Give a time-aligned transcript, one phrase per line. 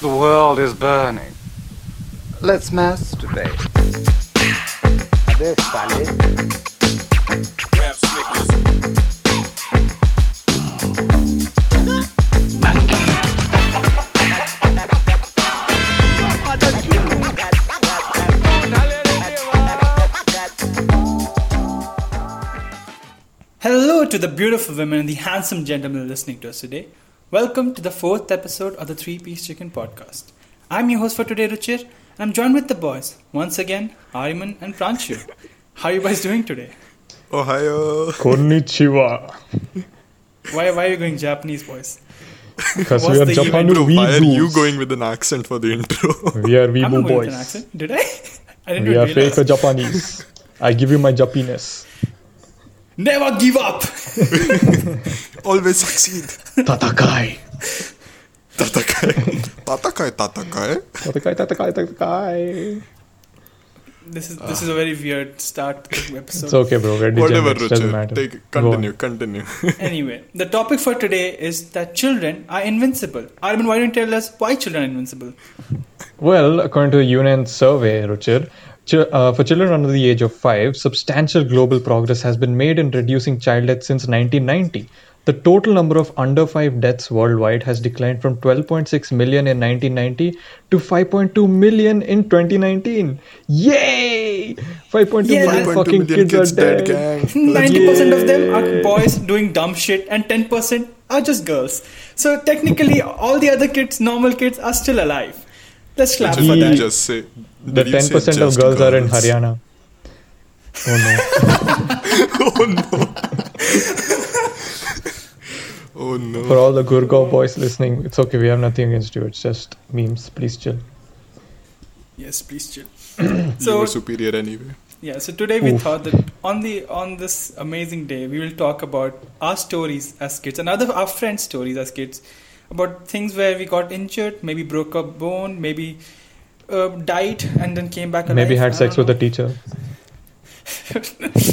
[0.00, 1.34] The world is burning.
[2.40, 3.50] Let's masturbate.
[23.60, 26.86] Hello to the beautiful women and the handsome gentlemen listening to us today.
[27.30, 30.32] Welcome to the fourth episode of the Three Piece Chicken Podcast.
[30.70, 34.56] I'm your host for today, Ruchir, and I'm joined with the boys once again, Ariman
[34.62, 35.18] and Pranchu.
[35.74, 36.70] How are you guys doing today?
[37.32, 38.10] Ohio.
[38.12, 39.34] Konnichiwa.
[40.52, 42.00] Why, why are you going Japanese, boys?
[42.76, 43.36] Because we are Japanese.
[43.44, 43.66] Japan?
[43.66, 46.10] Bro, why are you going with an accent for the intro?
[46.42, 47.34] We are I'm not weeboo going with boys.
[47.34, 47.76] an accent.
[47.76, 47.96] Did I?
[48.66, 49.34] I didn't We are realize.
[49.36, 50.24] fake Japanese.
[50.60, 51.84] I give you my Japiness.
[52.98, 53.82] Never give up!
[55.44, 56.24] Always succeed.
[56.66, 57.38] Tatakai.
[58.58, 59.12] Tatakai.
[59.64, 60.82] Tatakai, tatakai.
[60.92, 62.82] Tatakai, tatakai, tatakai.
[64.10, 66.46] This is this is a very weird start to the episode.
[66.46, 66.98] It's okay, bro.
[66.98, 67.68] We're Whatever, degenerates.
[67.68, 67.92] Doesn't Ruchir.
[67.92, 68.14] matter.
[68.16, 69.44] Take, Go continue, continue.
[69.78, 73.26] Anyway, the topic for today is that children are invincible.
[73.42, 75.34] Armin, why don't you tell us why children are invincible?
[76.18, 78.50] Well, according to a UN survey, Ruchir, ch-
[78.94, 82.90] uh, for children under the age of 5, substantial global progress has been made in
[82.90, 84.88] reducing child death since 1990.
[85.24, 90.38] The total number of under 5 deaths worldwide has declined from 12.6 million in 1990
[90.70, 93.18] to 5.2 million in 2019.
[93.48, 94.54] Yay!
[94.54, 97.28] 5.2 Yeah, million 5.2 fucking million kids, kids are dead, dead.
[97.32, 97.52] gang.
[97.52, 101.82] Ninety percent of them are boys doing dumb shit, and ten percent are just girls.
[102.14, 105.44] So technically, all the other kids, normal kids, are still alive.
[105.98, 106.76] Let's clap Did for that.
[106.76, 107.24] just say?
[107.74, 109.08] The did you say 10% of just girls are in?
[109.08, 109.58] Haryana.
[110.86, 111.16] Oh no.
[112.56, 112.82] oh no.
[115.96, 116.44] oh no.
[116.44, 118.38] For all the Gurgaon boys listening, it's okay.
[118.38, 119.22] We have nothing against you.
[119.24, 120.30] It's just memes.
[120.30, 120.78] Please chill.
[122.16, 122.86] Yes, please chill.
[123.18, 124.74] you so were superior anyway.
[125.00, 125.82] yeah, so today we Oof.
[125.82, 130.38] thought that on the on this amazing day, we will talk about our stories as
[130.40, 132.22] kids and other our friends' stories as kids
[132.70, 135.98] about things where we got injured, maybe broke a bone, maybe
[136.68, 138.36] uh, died and then came back alive.
[138.36, 139.54] Maybe had sex don't with a teacher.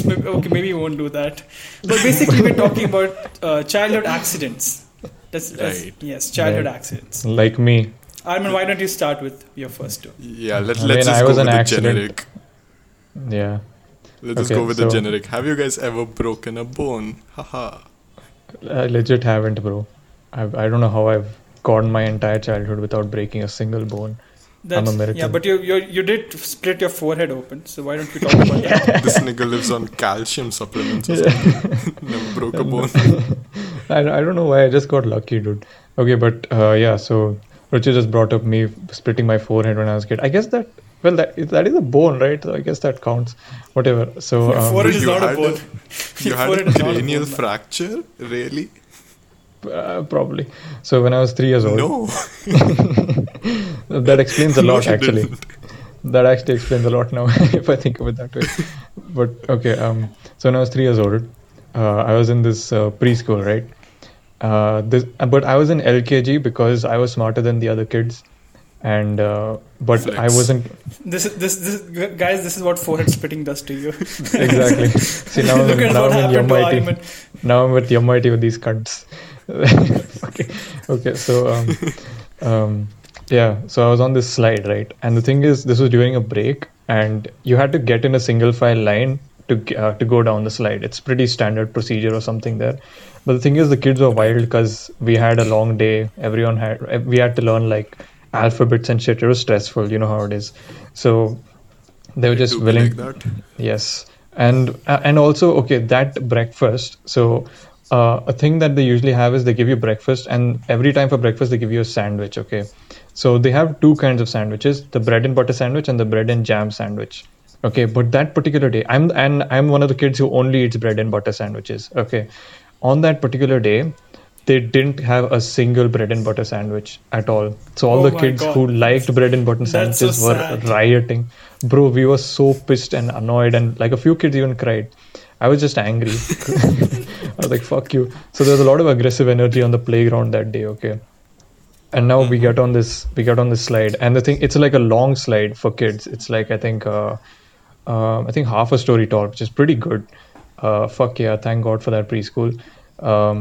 [0.04, 1.42] Maybe- okay, maybe we won't do that.
[1.82, 4.84] But basically, we're talking about uh, childhood accidents.
[5.30, 5.94] That's, that's Right.
[6.00, 6.74] yes, childhood Right.
[6.74, 7.24] accidents.
[7.24, 7.92] Like me.
[8.24, 10.12] Armin, why don't you start with your first two?
[10.18, 11.84] Yeah, let, I let's mean, just I go was with an the accident.
[11.96, 12.24] generic.
[13.30, 13.58] Yeah.
[14.22, 15.26] Let's just Okay, go with the generic.
[15.26, 17.22] Have you guys ever broken a bone?
[17.32, 17.78] Haha.
[18.68, 19.86] I legit haven't, bro.
[20.32, 24.16] I've, I don't know how I've gone my entire childhood without breaking a single bone.
[24.68, 25.16] That's, American.
[25.16, 28.32] Yeah, but you, you you did split your forehead open, so why don't we talk
[28.34, 29.02] about that?
[29.04, 31.96] this nigga lives on calcium supplements or something.
[32.10, 32.90] Never broke a bone.
[33.88, 34.64] I, I don't know why.
[34.64, 35.64] I just got lucky, dude.
[35.98, 37.38] Okay, but uh, yeah, so
[37.70, 40.20] Ruchir just brought up me splitting my forehead when I was a kid.
[40.20, 40.68] I guess that,
[41.02, 42.42] well, that, that is a bone, right?
[42.42, 43.36] So I guess that counts.
[43.74, 44.20] Whatever.
[44.20, 45.60] So, um, forehead is not a bone.
[46.20, 48.02] You had forehead a is not a cranial bone, fracture?
[48.18, 48.70] Really?
[49.68, 50.46] Uh, probably.
[50.82, 52.06] So when I was three years old, No.
[53.88, 55.46] that explains a lot you actually didn't.
[56.04, 57.26] that actually explains a lot now
[57.60, 58.42] if i think of it that way
[59.10, 61.28] but okay um so when i was three years old
[61.74, 63.64] uh, i was in this uh, preschool right
[64.40, 68.22] uh, this, but i was in lkg because i was smarter than the other kids
[68.82, 70.64] and uh, but i wasn't
[71.04, 71.80] This is this this
[72.22, 72.42] guys.
[72.44, 73.88] This is what forehead spitting does to you.
[74.46, 77.00] exactly see now Look i'm, at now what I'm in happened to MIT.
[77.42, 79.06] Now i'm with MIT with these cunts
[80.24, 80.48] okay.
[80.88, 81.68] Okay so um,
[82.42, 82.88] um
[83.30, 84.92] yeah so i was on this slide right?
[85.02, 88.14] And the thing is this was during a break and you had to get in
[88.14, 89.18] a single file line
[89.48, 90.82] to uh, to go down the slide.
[90.84, 92.78] It's pretty standard procedure or something there.
[93.24, 96.10] But the thing is the kids were wild because we had a long day.
[96.18, 97.98] Everyone had we had to learn like
[98.32, 99.22] alphabets and shit.
[99.22, 100.52] It was stressful you know how it is.
[100.94, 101.38] So
[102.16, 103.24] they were just willing like that.
[103.58, 106.98] Yes, and uh, and also okay that breakfast.
[107.08, 107.46] So
[107.90, 111.08] uh, a thing that they usually have is they give you breakfast, and every time
[111.08, 112.38] for breakfast they give you a sandwich.
[112.38, 112.64] Okay,
[113.14, 116.30] so they have two kinds of sandwiches: the bread and butter sandwich and the bread
[116.30, 117.24] and jam sandwich.
[117.64, 120.76] Okay, but that particular day, I'm and I'm one of the kids who only eats
[120.76, 121.90] bread and butter sandwiches.
[121.96, 122.28] Okay,
[122.82, 123.92] on that particular day.
[124.48, 127.56] They didn't have a single bread and butter sandwich at all.
[127.74, 128.54] So all Oh the kids God.
[128.54, 131.28] who liked bread and butter That's so sandwiches were rioting.
[131.64, 134.94] Bro, we were so pissed and annoyed, and like a few kids even cried.
[135.40, 136.12] I was just angry.
[137.36, 138.10] I was like, fuck you.
[138.32, 140.98] So there's a lot of aggressive energy on the playground that day, okay?
[141.92, 143.96] And now we get on this we get on this slide.
[144.00, 146.06] And the thing it's like a long slide for kids.
[146.06, 147.16] It's like I think uh,
[147.86, 150.06] uh I think half a story tall, which is pretty good.
[150.58, 152.60] Uh fuck yeah, thank God for that preschool.
[152.98, 153.38] Um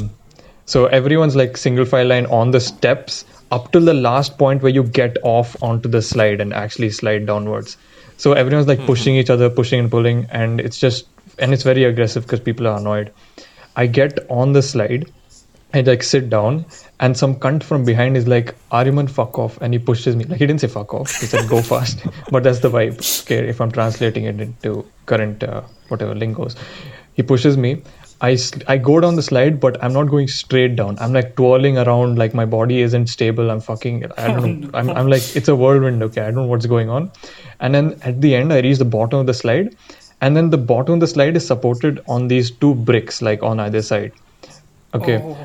[0.65, 4.71] so everyone's like single file line on the steps up till the last point where
[4.71, 7.77] you get off onto the slide and actually slide downwards.
[8.17, 11.07] So everyone's like pushing each other, pushing and pulling, and it's just
[11.39, 13.11] and it's very aggressive because people are annoyed.
[13.75, 15.11] I get on the slide,
[15.73, 16.65] I like sit down,
[16.99, 19.57] and some cunt from behind is like, Ariman, fuck off.
[19.61, 20.23] And he pushes me.
[20.23, 22.05] Like, he didn't say fuck off, he said go fast.
[22.31, 26.55] but that's the vibe, okay, if I'm translating it into current, uh, whatever lingos.
[27.13, 27.81] He pushes me.
[28.21, 28.37] I,
[28.67, 30.97] I go down the slide, but I'm not going straight down.
[30.99, 33.51] I'm like twirling around, like my body isn't stable.
[33.51, 34.69] I'm fucking, I don't know.
[34.73, 36.21] I'm, I'm like, it's a whirlwind, okay?
[36.21, 37.11] I don't know what's going on.
[37.59, 39.75] And then at the end, I reach the bottom of the slide.
[40.21, 43.59] And then the bottom of the slide is supported on these two bricks, like on
[43.59, 44.11] either side.
[44.93, 45.37] Okay Oh.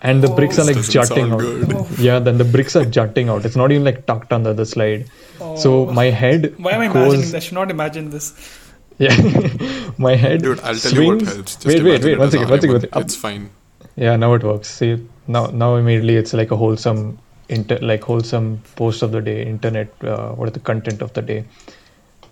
[0.00, 1.40] and the bricks are like jutting out.
[1.40, 1.98] good.
[1.98, 3.44] Yeah, then the bricks are jutting out.
[3.44, 5.06] It's not even like tucked under the slide.
[5.56, 7.34] So my head Why am I imagining this?
[7.34, 8.32] I should not imagine this.
[8.98, 9.14] Yeah,
[9.98, 10.42] my head.
[10.42, 10.96] Dude, I'll tell swings.
[10.96, 11.54] you what helps.
[11.56, 12.18] Just wait, wait, wait.
[12.18, 12.94] one second one second, one second.
[12.94, 13.04] one Ariman.
[13.04, 13.50] It's fine.
[13.96, 14.68] Yeah, now it works.
[14.68, 17.18] See, now now immediately it's like a wholesome,
[17.48, 19.92] inter like wholesome post of the day, internet.
[20.02, 21.44] Uh, what is the content of the day?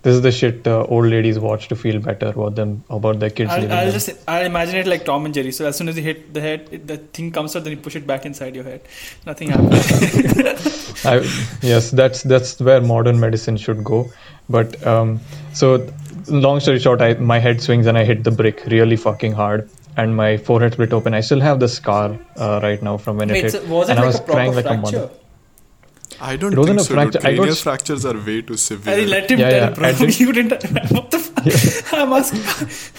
[0.06, 3.28] This is the shit uh, old ladies watch to feel better about them about their
[3.28, 3.50] kids.
[3.50, 5.50] I'll, I'll just I'll imagine it like Tom and Jerry.
[5.50, 7.78] So as soon as you hit the head, it, the thing comes out, then you
[7.86, 8.82] push it back inside your head.
[9.26, 11.04] Nothing happens.
[11.04, 11.16] I,
[11.60, 14.08] yes, that's that's where modern medicine should go.
[14.48, 15.18] But um,
[15.52, 15.84] so,
[16.28, 19.68] long story short, I my head swings and I hit the brick really fucking hard,
[19.96, 21.14] and my forehead split open.
[21.14, 23.88] I still have the scar uh, right now from when Wait, it so hit, was
[23.88, 25.00] it and I was a proper crying like a fracture?
[25.00, 25.10] mother.
[26.20, 27.12] I don't It wasn't think a so, dude.
[27.12, 27.18] fracture.
[27.18, 28.94] I got Cranial s- fractures are way too severe.
[28.94, 29.88] I let him Yeah, tell, yeah, bro.
[29.88, 30.52] I did- You didn't.
[30.96, 31.92] What the fuck?
[31.92, 32.40] I'm asking.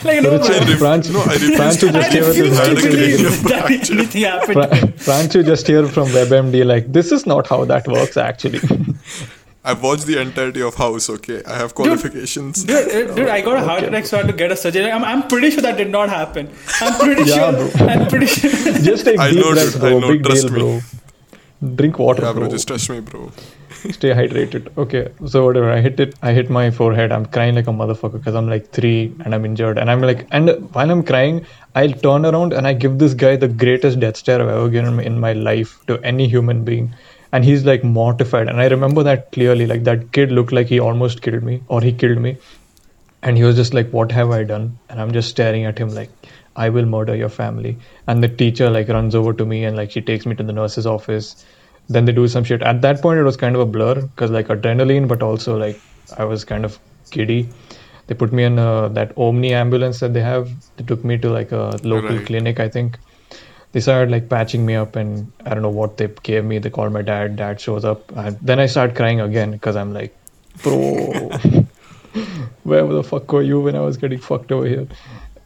[0.07, 0.77] Like, no, Ruchir, man.
[0.83, 3.65] Pranch, no, I refuse- Pranchu just here with his refuse to hand believe against that
[3.91, 4.53] anything happened.
[4.53, 4.93] to him.
[4.93, 8.61] Fra- Pranchu just hear from WebMD, like this is not how that works actually.
[9.65, 11.43] I've watched the entirety of House, okay?
[11.45, 12.63] I have qualifications.
[12.63, 14.89] Dude, uh, dude, I got a heart attack, so I had to get a surgery.
[14.89, 16.49] I'm, I'm pretty sure that did not happen.
[16.79, 17.67] I'm pretty Yeah, sure.
[17.75, 17.87] bro.
[17.87, 18.49] I'm pretty sure.
[18.89, 19.97] just take I deep know, breaths, dude, bro.
[19.97, 20.59] I know, Big trust deal, me.
[20.61, 20.81] bro.
[21.75, 22.41] Drink water, Yeah, bro.
[22.41, 23.31] bro, just trust me, bro.
[23.91, 25.09] stay hydrated okay?
[25.25, 27.11] So whatever i hit it i hit my forehead.
[27.11, 29.77] I'm crying like a motherfucker because i'm like three and i'm injured.
[29.77, 31.45] And i'm like and while i'm crying
[31.75, 34.99] i'll turn around and i give this guy the greatest death stare i've ever given
[34.99, 36.93] in my life to any human being.
[37.33, 38.47] And he's like mortified.
[38.47, 41.81] And i remember that clearly like that kid looked like he almost killed me or
[41.81, 42.37] he killed me.
[43.21, 44.77] And he was just like what have i done?
[44.89, 46.09] And i'm just staring at him like
[46.63, 47.71] i will murder your family.
[48.07, 50.53] And the teacher like runs over to me and like she takes me to the
[50.53, 51.45] nurse's office.
[51.89, 52.61] Then they do some shit.
[52.63, 55.81] At that point it was kind of a blur because like adrenaline but also like
[56.17, 56.79] i was kind of
[57.11, 57.41] giddy.
[58.07, 60.49] They put me in uh, that omni ambulance that they have.
[60.77, 62.25] They took me to like a local Right.
[62.31, 62.97] clinic i think.
[63.73, 66.59] They started like patching me up and i don't know what they gave me.
[66.59, 67.35] They called my dad.
[67.35, 68.11] Dad shows up.
[68.25, 70.15] And then i start crying again because i'm like
[70.63, 71.29] bro
[72.63, 74.87] where the fuck were you when I was getting fucked over here?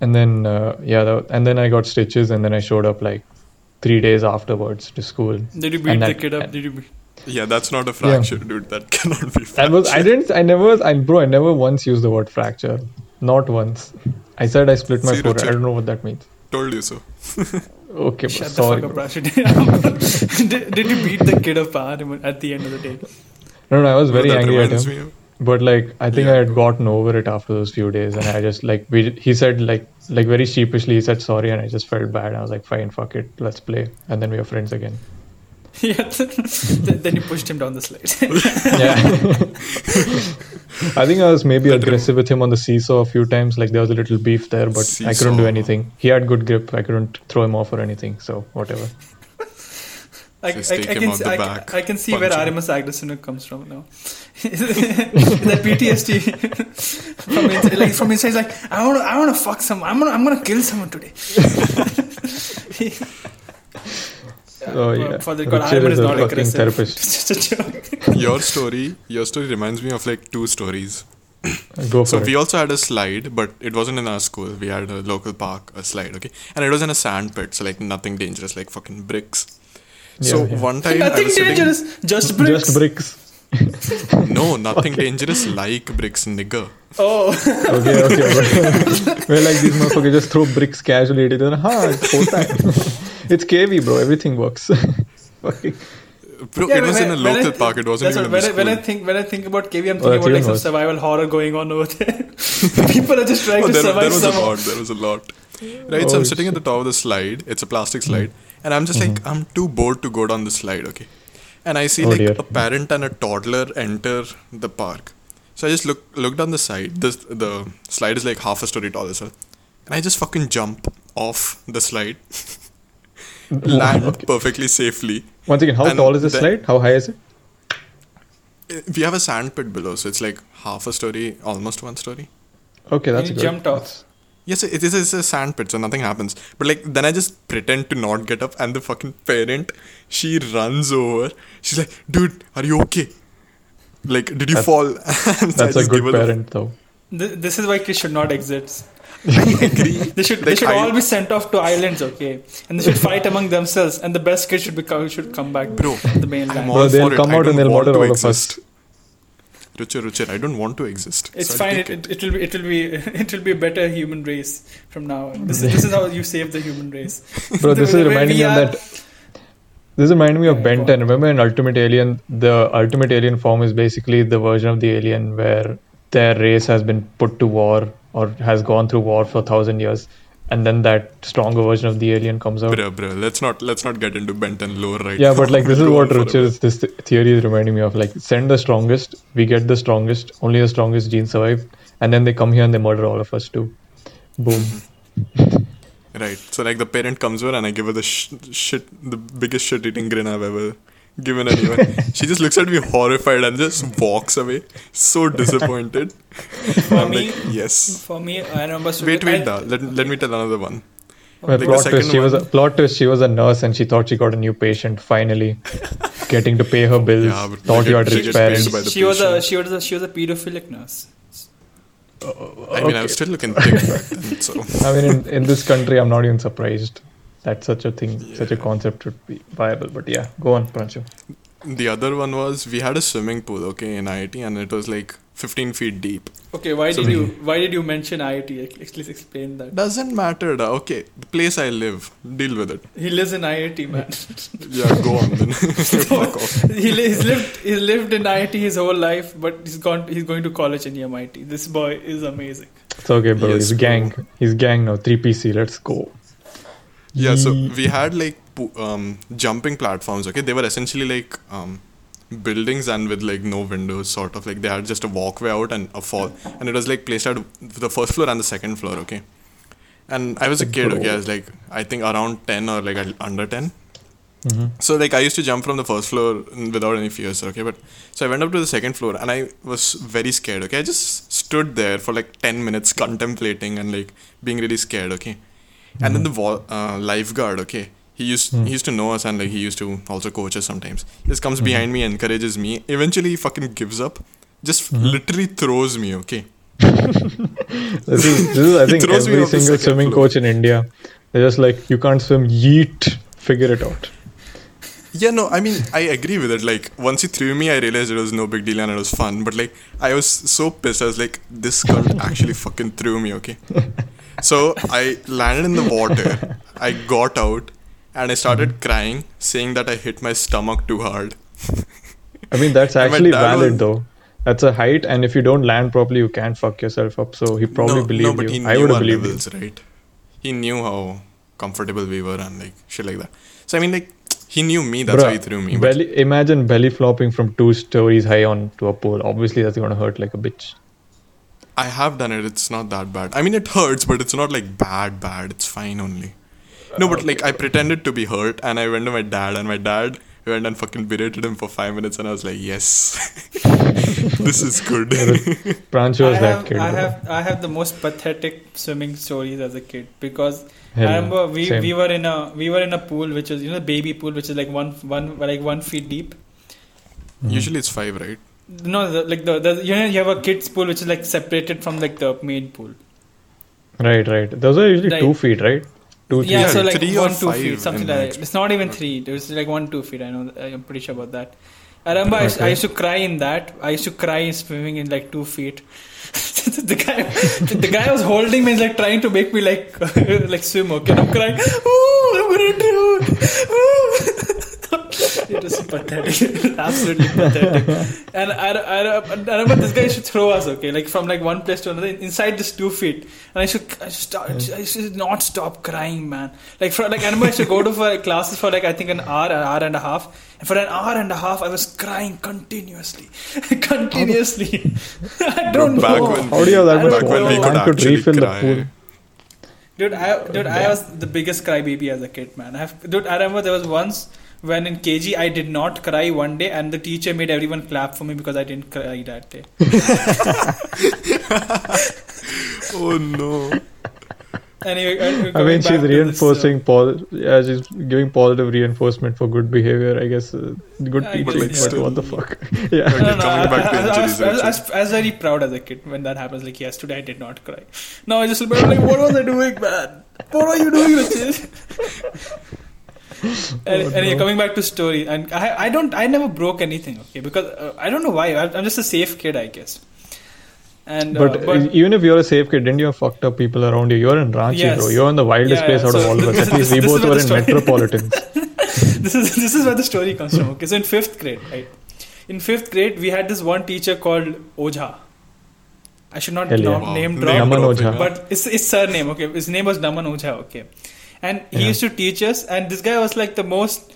[0.02, 3.02] And then uh, yeah, the, and then I got stitches, and then I showed up
[3.02, 3.22] like
[3.82, 5.38] three days afterwards to school.
[5.58, 6.52] Did you beat And the that- kid up?
[6.52, 6.90] Did you beat?
[7.28, 8.70] Yeah, that's not a fracture, dude.
[8.70, 9.62] That cannot be fracture.
[9.62, 12.80] I was I didn't I never I bro I never once used the word fracture,
[13.22, 13.94] not once.
[14.40, 15.44] I said I split my See, forehead.
[15.48, 16.26] I don't know what that means.
[16.52, 17.02] Told you so.
[17.92, 18.80] Okay, bro, Shut sorry.
[18.82, 19.04] the Bro.
[19.04, 19.12] up,
[20.50, 22.98] did, did you beat the kid up at the end of the day?
[23.70, 25.12] No, no, I was very that angry at reminds him.
[25.42, 26.34] Me of- But like I think Yeah.
[26.34, 29.34] I had gotten over it after those few days, and I just like we he
[29.34, 32.36] said like like very sheepishly he said sorry, and I just felt bad.
[32.36, 34.98] I was like, fine, fuck it, let's play, and then we were friends again.
[35.82, 36.04] Yeah.
[36.04, 38.12] then then you pushed him down the slide.
[38.82, 38.96] Yeah.
[41.02, 43.58] I think I was maybe aggressive with him on the seesaw a few times.
[43.58, 45.92] Like there was a little beef there, but I couldn't do anything.
[45.98, 46.74] He had good grip.
[46.74, 48.20] I couldn't throw him off or anything.
[48.20, 48.88] So whatever.
[50.44, 52.32] I, I, take I him can out see, the I, back, I can see where
[52.32, 52.40] him.
[52.56, 53.82] Arimus Agdasuna comes from now.
[54.44, 56.22] that PTSD
[57.24, 59.90] from inside, like from inside, he's like I want to, I want to fuck someone.
[59.90, 61.12] I'm gonna, I'm gonna kill someone today.
[64.68, 65.18] Oh yeah.
[65.20, 66.54] For the God, Ruchir Ariman is is a not fucking aggressive.
[66.56, 66.98] therapist.
[66.98, 68.16] It's just a joke.
[68.16, 71.04] your story, your story reminds me of like two stories.
[71.90, 72.26] Go for So it.
[72.26, 74.52] we also had a slide, but it wasn't in our school.
[74.54, 77.56] We had a local park, a slide, okay, and it was in a sand pit,
[77.56, 79.60] so like nothing dangerous, like fucking bricks.
[80.22, 80.60] So Yeah, yeah.
[80.60, 82.66] one time I Nothing was sitting, dangerous, just bricks.
[82.66, 83.18] Just bricks.
[84.30, 86.70] no, nothing dangerous like bricks, nigger.
[87.00, 88.04] Oh, Okay, okay.
[88.06, 89.26] okay.
[89.30, 91.58] We're like these motherfuckers just throw bricks casually at each other.
[91.58, 92.98] Ha, it's hota.
[93.34, 93.98] It's KV, bro.
[93.98, 94.68] Everything works.
[95.42, 95.76] Fucking-
[96.54, 97.78] Bro, Yeah, it was when in a I- when local I- park.
[97.78, 99.90] It wasn't that's even what- when, I, when I think when I think about KV,
[99.92, 100.62] I'm Oh, thinking that's about like some worse.
[100.64, 102.24] survival horror going on over there.
[102.96, 104.58] People are just trying Oh, to there, there survive was a lot.
[104.58, 105.32] There was a lot.
[105.94, 107.44] Right, so Oh, I'm sitting at the top of the slide.
[107.48, 108.32] It's a plastic slide,
[108.64, 109.28] and I'm just like, mm-hmm.
[109.28, 110.86] I'm too bored to go down the slide.
[110.88, 111.08] Okay,
[111.66, 112.36] and I see Oh, like dear.
[112.38, 115.14] a parent and a toddler enter the park.
[115.56, 117.02] So I just look look down the side.
[117.02, 117.52] This the
[117.90, 119.32] slide is like half a story tall as well,
[119.86, 122.18] and I just fucking jump off the slide,
[123.52, 126.66] land perfectly safely, Once again, how And tall is the then- slide?
[126.66, 127.16] How high is it?
[128.96, 132.30] We have a sand pit below, so it's like half a story, almost one story.
[132.90, 133.42] Okay, that's you good.
[133.42, 134.04] jumped off.
[134.46, 136.36] That's- Yes, it is it's a sand pit, so nothing happens.
[136.58, 139.72] But like then I just pretend to not get up, and the fucking parent,
[140.10, 141.32] she runs over.
[141.62, 143.08] She's like, "Dude, are you okay?
[144.06, 144.88] Like, did you That's- fall?"
[145.52, 146.72] So That's a good her the- parent, though.
[147.18, 148.86] Th- This is why kids should not exist.
[149.28, 149.98] I agree.
[150.18, 152.40] They should they Like, should I- all be sent off to islands, okay?
[152.68, 155.70] And they should fight among themselves, and the best kids should become should come back
[155.82, 155.96] Bro,
[156.26, 156.72] the mainland.
[156.72, 157.36] Bro, they'll come it.
[157.40, 158.60] Out and they'll murder to all of us.
[159.82, 160.06] Exist.
[160.06, 161.32] Ruchir, Ruchir, I don't want to exist.
[161.36, 161.76] It's so fine.
[161.76, 162.84] It, it, it will be it will be
[163.24, 165.48] it will be a better human race from now on.
[165.48, 167.22] This is this is how you save the human race.
[167.62, 168.72] Bro, The this is reminding me of that.
[169.98, 171.00] This is reminding me of Yeah, Ben 10.
[171.02, 175.36] Remember in Ultimate Alien, the Ultimate Alien form is basically the version of the alien
[175.36, 175.78] where
[176.12, 179.80] their race has been put to war or has gone through war for a thousand
[179.80, 180.08] years,
[180.52, 182.76] and then that stronger version of the alien comes out.
[182.76, 185.38] Bro, bro, let's not let's not get into Ben 10 lower right Yeah, now.
[185.42, 186.48] but like this is what on Ruchir forever.
[186.48, 186.78] is, this
[187.12, 187.96] theory is reminding me of.
[187.96, 191.66] Like, send the strongest, we get the strongest, only the strongest genes survive,
[192.02, 193.74] and then they come here and they murder all of us too.
[194.38, 194.64] Boom.
[196.14, 196.38] Right.
[196.38, 199.66] So like the parent comes over and I give her the sh- shit, the biggest
[199.66, 200.76] shit eating grin I've ever
[201.22, 201.86] given anyone.
[202.14, 206.14] she just looks at me horrified and just walks away, so disappointed.
[206.92, 208.04] I'm me- like, yes.
[208.06, 208.92] For me, I remember.
[209.06, 210.84] Wait, wait, I- uh, Let, let me tell another one.
[211.42, 212.98] Well, the plot twist, she was a plot twist.
[212.98, 215.00] She was a nurse and she thought she got a new patient.
[215.02, 215.58] Finally,
[216.30, 217.26] getting to pay her bills.
[217.26, 218.66] Yeah, but thought they you had get- rich parents.
[218.66, 221.08] paid by the she was a she was a she was a pedophilic nurse.
[222.24, 224.64] I mean, I was still looking thick back then, so.
[224.88, 227.02] I mean, in, in this country, I'm not even surprised
[227.44, 229.90] that such a thing, such a concept would be viable.
[229.90, 231.04] But yeah, go on, Pranchu.
[231.64, 234.88] The other one was we had a swimming pool, okay, in IIT, and it was
[234.88, 236.30] like 15 feet deep.
[236.56, 238.56] Okay, why So did we- you why did you mention IIT?
[238.82, 239.76] Ex- Please explain that.
[239.76, 240.70] Doesn't matter, da.
[240.80, 242.10] Okay, the place I live,
[242.42, 242.84] deal with it.
[242.96, 244.08] He lives in IIT, man.
[244.80, 245.52] Yeah, go on then.
[246.14, 246.62] Fuck off.
[246.84, 250.24] he li- he's lived he's lived in IIT his whole life, but he's gone he's
[250.32, 251.44] going to college in MIT.
[251.56, 252.70] This boy is amazing.
[252.98, 253.50] It's okay, bro.
[253.50, 253.78] Yes, He's bro.
[253.88, 254.28] gang.
[254.40, 254.98] He's gang now.
[254.98, 255.54] Three PC.
[255.62, 256.12] Let's go.
[257.14, 258.38] Yeah, so we had like
[258.78, 260.28] um, jumping platforms.
[260.28, 261.82] Okay, they were essentially like um,
[262.44, 265.72] buildings and with like no windows, sort of like they had just a walkway out
[265.72, 268.78] and a fall, and it was like placed at the first floor and the second
[268.78, 268.96] floor.
[269.00, 269.22] Okay,
[270.10, 270.94] and I was a kid.
[270.94, 273.72] Okay, I was like I think around ten or like under ten.
[274.44, 276.44] hmm So like I used to jump from the first floor
[276.76, 277.44] without any fears.
[277.44, 277.76] Okay, but
[278.12, 280.64] so I went up to the second floor and I was very scared.
[280.66, 284.14] Okay, I just stood there for like ten minutes contemplating and like
[284.44, 285.12] being really scared.
[285.14, 285.38] Okay,
[286.00, 287.60] and then the wa- uh, lifeguard.
[287.62, 288.66] Okay, he used Mm.
[288.68, 291.06] he used to know us and like he used to also coach us sometimes.
[291.24, 291.66] He just comes Mhm.
[291.66, 292.84] behind me, encourages me.
[292.88, 294.24] Eventually, he fucking gives up.
[294.64, 295.12] Just Mhm.
[295.12, 296.16] literally throws me.
[296.16, 296.46] Okay.
[298.06, 300.28] This is, this is I think, every single swimming floor.
[300.28, 300.86] coach in India.
[301.32, 302.48] They're just like, you can't swim.
[302.50, 303.18] Yeet.
[303.38, 304.10] Figure it out.
[305.14, 306.64] Yeah, no, I mean, I agree with it.
[306.64, 309.10] Like, once he threw me, I realized it was no big deal and it was
[309.12, 309.44] fun.
[309.44, 311.02] But, like, I was so pissed.
[311.02, 313.58] I was like, this cunt actually fucking threw me, okay?
[314.42, 316.58] So, I landed in the water.
[316.78, 317.72] I got out
[318.14, 318.80] and I started mm-hmm.
[318.80, 321.36] crying, saying that I hit my stomach too hard.
[322.52, 324.06] I mean, that's actually valid was- though.
[324.44, 327.36] That's a height, and if you don't land properly, you can't fuck yourself up.
[327.36, 328.62] So he probably no, believed no, but you.
[328.62, 329.34] he I would have believed you.
[329.34, 329.80] levels, right?
[330.40, 331.22] He knew how
[331.60, 333.30] comfortable we were and, like, shit like that.
[333.68, 334.10] So, I mean, like,
[334.48, 335.78] he knew me, that's Bruh, why he threw me.
[335.78, 339.22] But belly, imagine belly flopping from two stories high onto a pole.
[339.24, 340.74] Obviously, that's gonna hurt like a bitch.
[341.78, 342.46] I have done it.
[342.46, 343.34] It's not that bad.
[343.36, 345.52] I mean, it hurts, but it's not like bad, bad.
[345.52, 346.34] It's fine only.
[347.00, 349.68] No, but like I pretended to be hurt, and I went to my dad, and
[349.68, 353.16] my dad went and fucking berated him for five minutes, and I was like, yes,
[354.40, 355.10] this is good.
[355.10, 356.78] Pranchu I was that have, kid.
[356.78, 357.00] I bro.
[357.00, 360.64] have I have the most pathetic swimming stories as a kid because
[360.94, 361.16] Hell I yeah.
[361.16, 361.82] remember we, Same.
[361.82, 364.14] we were in a we were in a pool which is you know the baby
[364.14, 366.36] pool which is like one one like one feet deep.
[367.44, 367.52] Mhm.
[367.52, 368.40] Usually it's five, right?
[368.68, 371.26] No, the, like the, the you know you have a kids pool which is like
[371.26, 372.92] separated from like the main pool.
[374.00, 374.50] Right, right.
[374.50, 375.84] Those are usually Like- two feet, right?
[376.30, 376.86] Two, three yeah, Yeah, so feet.
[376.86, 378.38] like three or one two five feet something like my that.
[378.38, 379.20] It's not even three.
[379.20, 380.22] There's like one two feet.
[380.22, 380.52] I know.
[380.58, 381.56] I'm pretty sure about that.
[382.06, 383.76] I remember I, used, I used to cry in that.
[383.82, 385.82] I used to cry in swimming in like two feet.
[386.32, 387.24] the guy,
[387.76, 390.00] the guy was holding me, and like trying to make me like
[390.50, 390.92] like swim.
[390.94, 391.60] Okay, I'm crying.
[391.60, 393.38] Ooh, I'm gonna drown.
[393.72, 394.48] Ooh.
[395.54, 398.28] It was pathetic, absolutely pathetic.
[398.34, 400.68] And I, I, I remember this guy used to throw us.
[400.68, 403.24] Okay, like from like one place to another inside this two feet.
[403.54, 406.52] And I should, I should, start, I should not stop crying, man.
[406.80, 408.84] Like for like I remember I used to go to for like, classes for like
[408.84, 410.26] I think an hour, an hour and a half.
[410.60, 413.30] And for an hour and a half, I was crying continuously,
[413.82, 414.96] continuously.
[415.40, 416.32] I don't Bro, back know.
[416.32, 417.96] when How do you have that I much don't back when we could Man could
[417.96, 418.86] actually refill the pool.
[419.98, 422.76] Dude, I dude, I was the biggest crybaby as a kid, man.
[422.76, 424.30] I have, dude, I remember there was once
[424.62, 428.16] when in KG I did not cry one day, and the teacher made everyone clap
[428.16, 429.64] for me because I didn't cry that day.
[432.94, 433.72] Oh no.
[434.84, 437.16] Anyway, uh, I mean, she's back to this, uh, reinforcing pol.
[437.30, 440.20] Yeah, she's giving positive reinforcement for good behavior.
[440.20, 441.68] I guess uh, good I teaching.
[441.68, 442.02] guess, But yeah.
[442.02, 442.58] what the fuck?
[442.92, 443.04] yeah.
[443.04, 444.42] Okay, no, no, coming I, back to I, I, I, was.
[444.42, 446.64] I, was, I, was, very proud as a kid when that happens.
[446.64, 447.84] Like yesterday, I did not cry.
[448.26, 450.24] No, I just remember like, what was I doing, man?
[450.50, 452.80] What are you doing, Ruchir?
[453.44, 454.38] and, Oh, anyway, no.
[454.40, 457.20] coming back to story, and I, I don't, I never broke anything.
[457.20, 458.54] Okay, because uh, I don't know why.
[458.54, 460.00] I, I'm just a safe kid, I guess.
[461.08, 463.58] And uh, But, uh, even if you're a safe kid, didn't you have fucked up
[463.58, 464.18] people around you?
[464.18, 465.00] You're in Ranchi, Yes.
[465.00, 465.10] bro.
[465.10, 466.10] You're in the wildest Yeah, place yeah.
[466.10, 466.68] out of all of us.
[466.68, 468.30] At least we both were in story- metropolitans.
[469.26, 470.70] this is this is where the story comes from.
[470.72, 471.88] Okay, so in fifth grade, right?
[472.48, 475.16] In fifth grade, we had this one teacher called Ojha.
[476.34, 476.90] I should not Hell yeah.
[476.92, 477.14] not Wow.
[477.16, 478.18] name Name drop, Naman Ojha.
[478.18, 479.30] but it's his surname.
[479.32, 480.54] Okay, his name was Naman Ojha.
[480.66, 480.86] Okay,
[481.42, 481.88] and he Yeah.
[481.88, 484.14] used to teach us, and this guy was like the most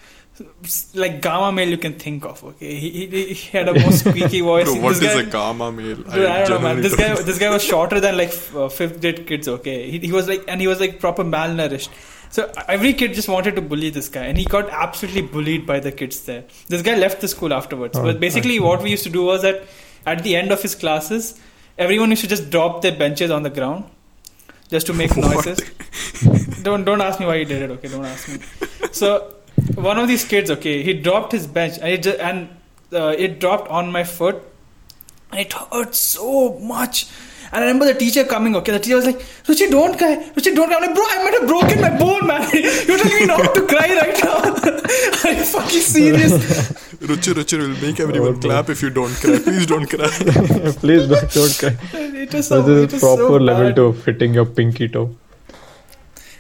[0.94, 2.44] like gamma male you can think of.
[2.44, 4.66] Okay, he he, he had a most squeaky voice.
[4.66, 5.96] Bro, what this is guy, a gamma male?
[5.96, 6.82] Dude, I, don't know, man.
[6.82, 9.48] This guy, this guy was shorter than like f- uh, fifth grade kids.
[9.48, 11.90] Okay, he, he was like, and he was like proper malnourished.
[12.32, 15.80] So every kid just wanted to bully this guy, and he got absolutely bullied by
[15.80, 16.44] the kids there.
[16.68, 17.98] This guy left the school afterwards.
[17.98, 19.64] Oh, but basically, what we used to do was that
[20.06, 21.40] at the end of his classes,
[21.78, 23.86] everyone used to just drop their benches on the ground
[24.70, 25.60] just to make noises.
[26.64, 27.72] don't don't ask me why he did it.
[27.72, 28.40] Okay, don't ask me.
[28.92, 29.36] So
[29.76, 32.50] one of these kids, okay, he dropped his bench and it just, and
[32.94, 34.42] uh, it dropped on my foot,
[35.32, 37.08] and it hurt so much.
[37.52, 38.56] And I remember the teacher coming.
[38.58, 40.16] Okay, the teacher was like, "Ruchi, don't cry.
[40.36, 42.50] Ruchi, don't cry." I'm like, "Bro, I might have broken my bone, man.
[42.54, 45.30] You're telling me not to cry right now?
[45.30, 49.40] Are you fucking serious?" Ruchi, Ruchi will make everyone clap if you don't cry.
[49.40, 50.08] Please don't cry.
[50.84, 51.78] Please don't, don't cry.
[51.94, 55.16] It was so, this it is was proper so level to fitting your pinky toe.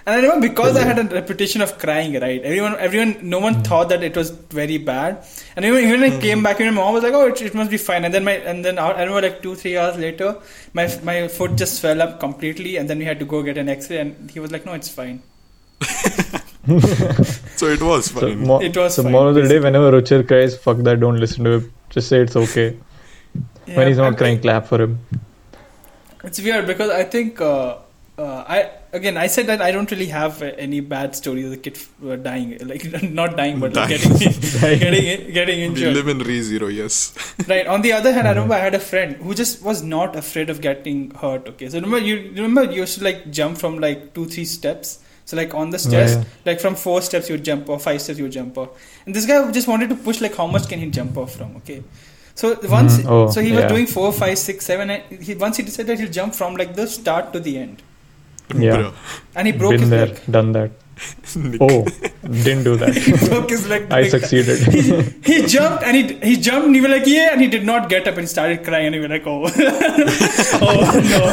[0.08, 2.40] And I remember because I had a reputation of crying, right?
[2.42, 3.62] Everyone, everyone, no one hmm.
[3.64, 5.26] thought that it was very bad.
[5.56, 6.44] And even, even when I came hmm.
[6.44, 8.34] back, even my mom was like, "Oh, it, it must be fine." And then my,
[8.34, 10.38] and then I remember like two, three hours later,
[10.74, 13.68] my my foot just swelled up completely, and then we had to go get an
[13.68, 13.98] X-ray.
[13.98, 15.24] And he was like, "No, it's fine."
[16.68, 20.28] So it was So, mo- It was so fine, more of the day, whenever Ruchir
[20.28, 21.74] cries, fuck that, don't listen to him.
[21.90, 22.78] Just say it's okay.
[23.68, 25.00] Yeah, when he's not and crying, clap for him.
[26.24, 27.78] It's weird because I think uh,
[28.18, 31.52] uh, I again I said that I don't really have uh, any bad stories of
[31.52, 32.86] the kid uh, dying, like
[33.22, 34.20] not dying, but like Dying.
[34.20, 37.14] getting getting getting we live in Re Zero, yes.
[37.48, 37.68] Right.
[37.68, 40.50] On the other hand, I remember I had a friend who just was not afraid
[40.50, 41.48] of getting hurt.
[41.50, 44.46] Okay, so remember you you remember you used to like jump from like two three
[44.46, 45.00] steps.
[45.26, 46.26] So like on the stairs, Yeah, yeah.
[46.46, 48.70] like from four steps you would jump or five steps you would jump off.
[49.06, 51.56] And this guy just wanted to push like how much can he jump off from?
[51.58, 51.82] Okay.
[52.36, 53.10] So once, Mhm.
[53.10, 53.68] Oh, so he was yeah.
[53.70, 54.90] doing four, five, six, seven.
[54.92, 57.82] And he once he decided he'll jump from like the start to the end,
[58.56, 58.76] Yeah.
[58.78, 58.94] Bro.
[59.36, 60.20] and he broke Been his there, leg.
[60.30, 60.72] done that.
[61.60, 61.86] Oh,
[62.46, 62.94] didn't do that.
[63.06, 63.88] he broke his leg.
[63.92, 64.60] I succeeded.
[65.30, 67.90] He jumped and he he jumped and he was like yeah and he did not
[67.90, 69.42] get up and he started crying and he was like oh
[70.70, 70.80] oh
[71.16, 71.24] no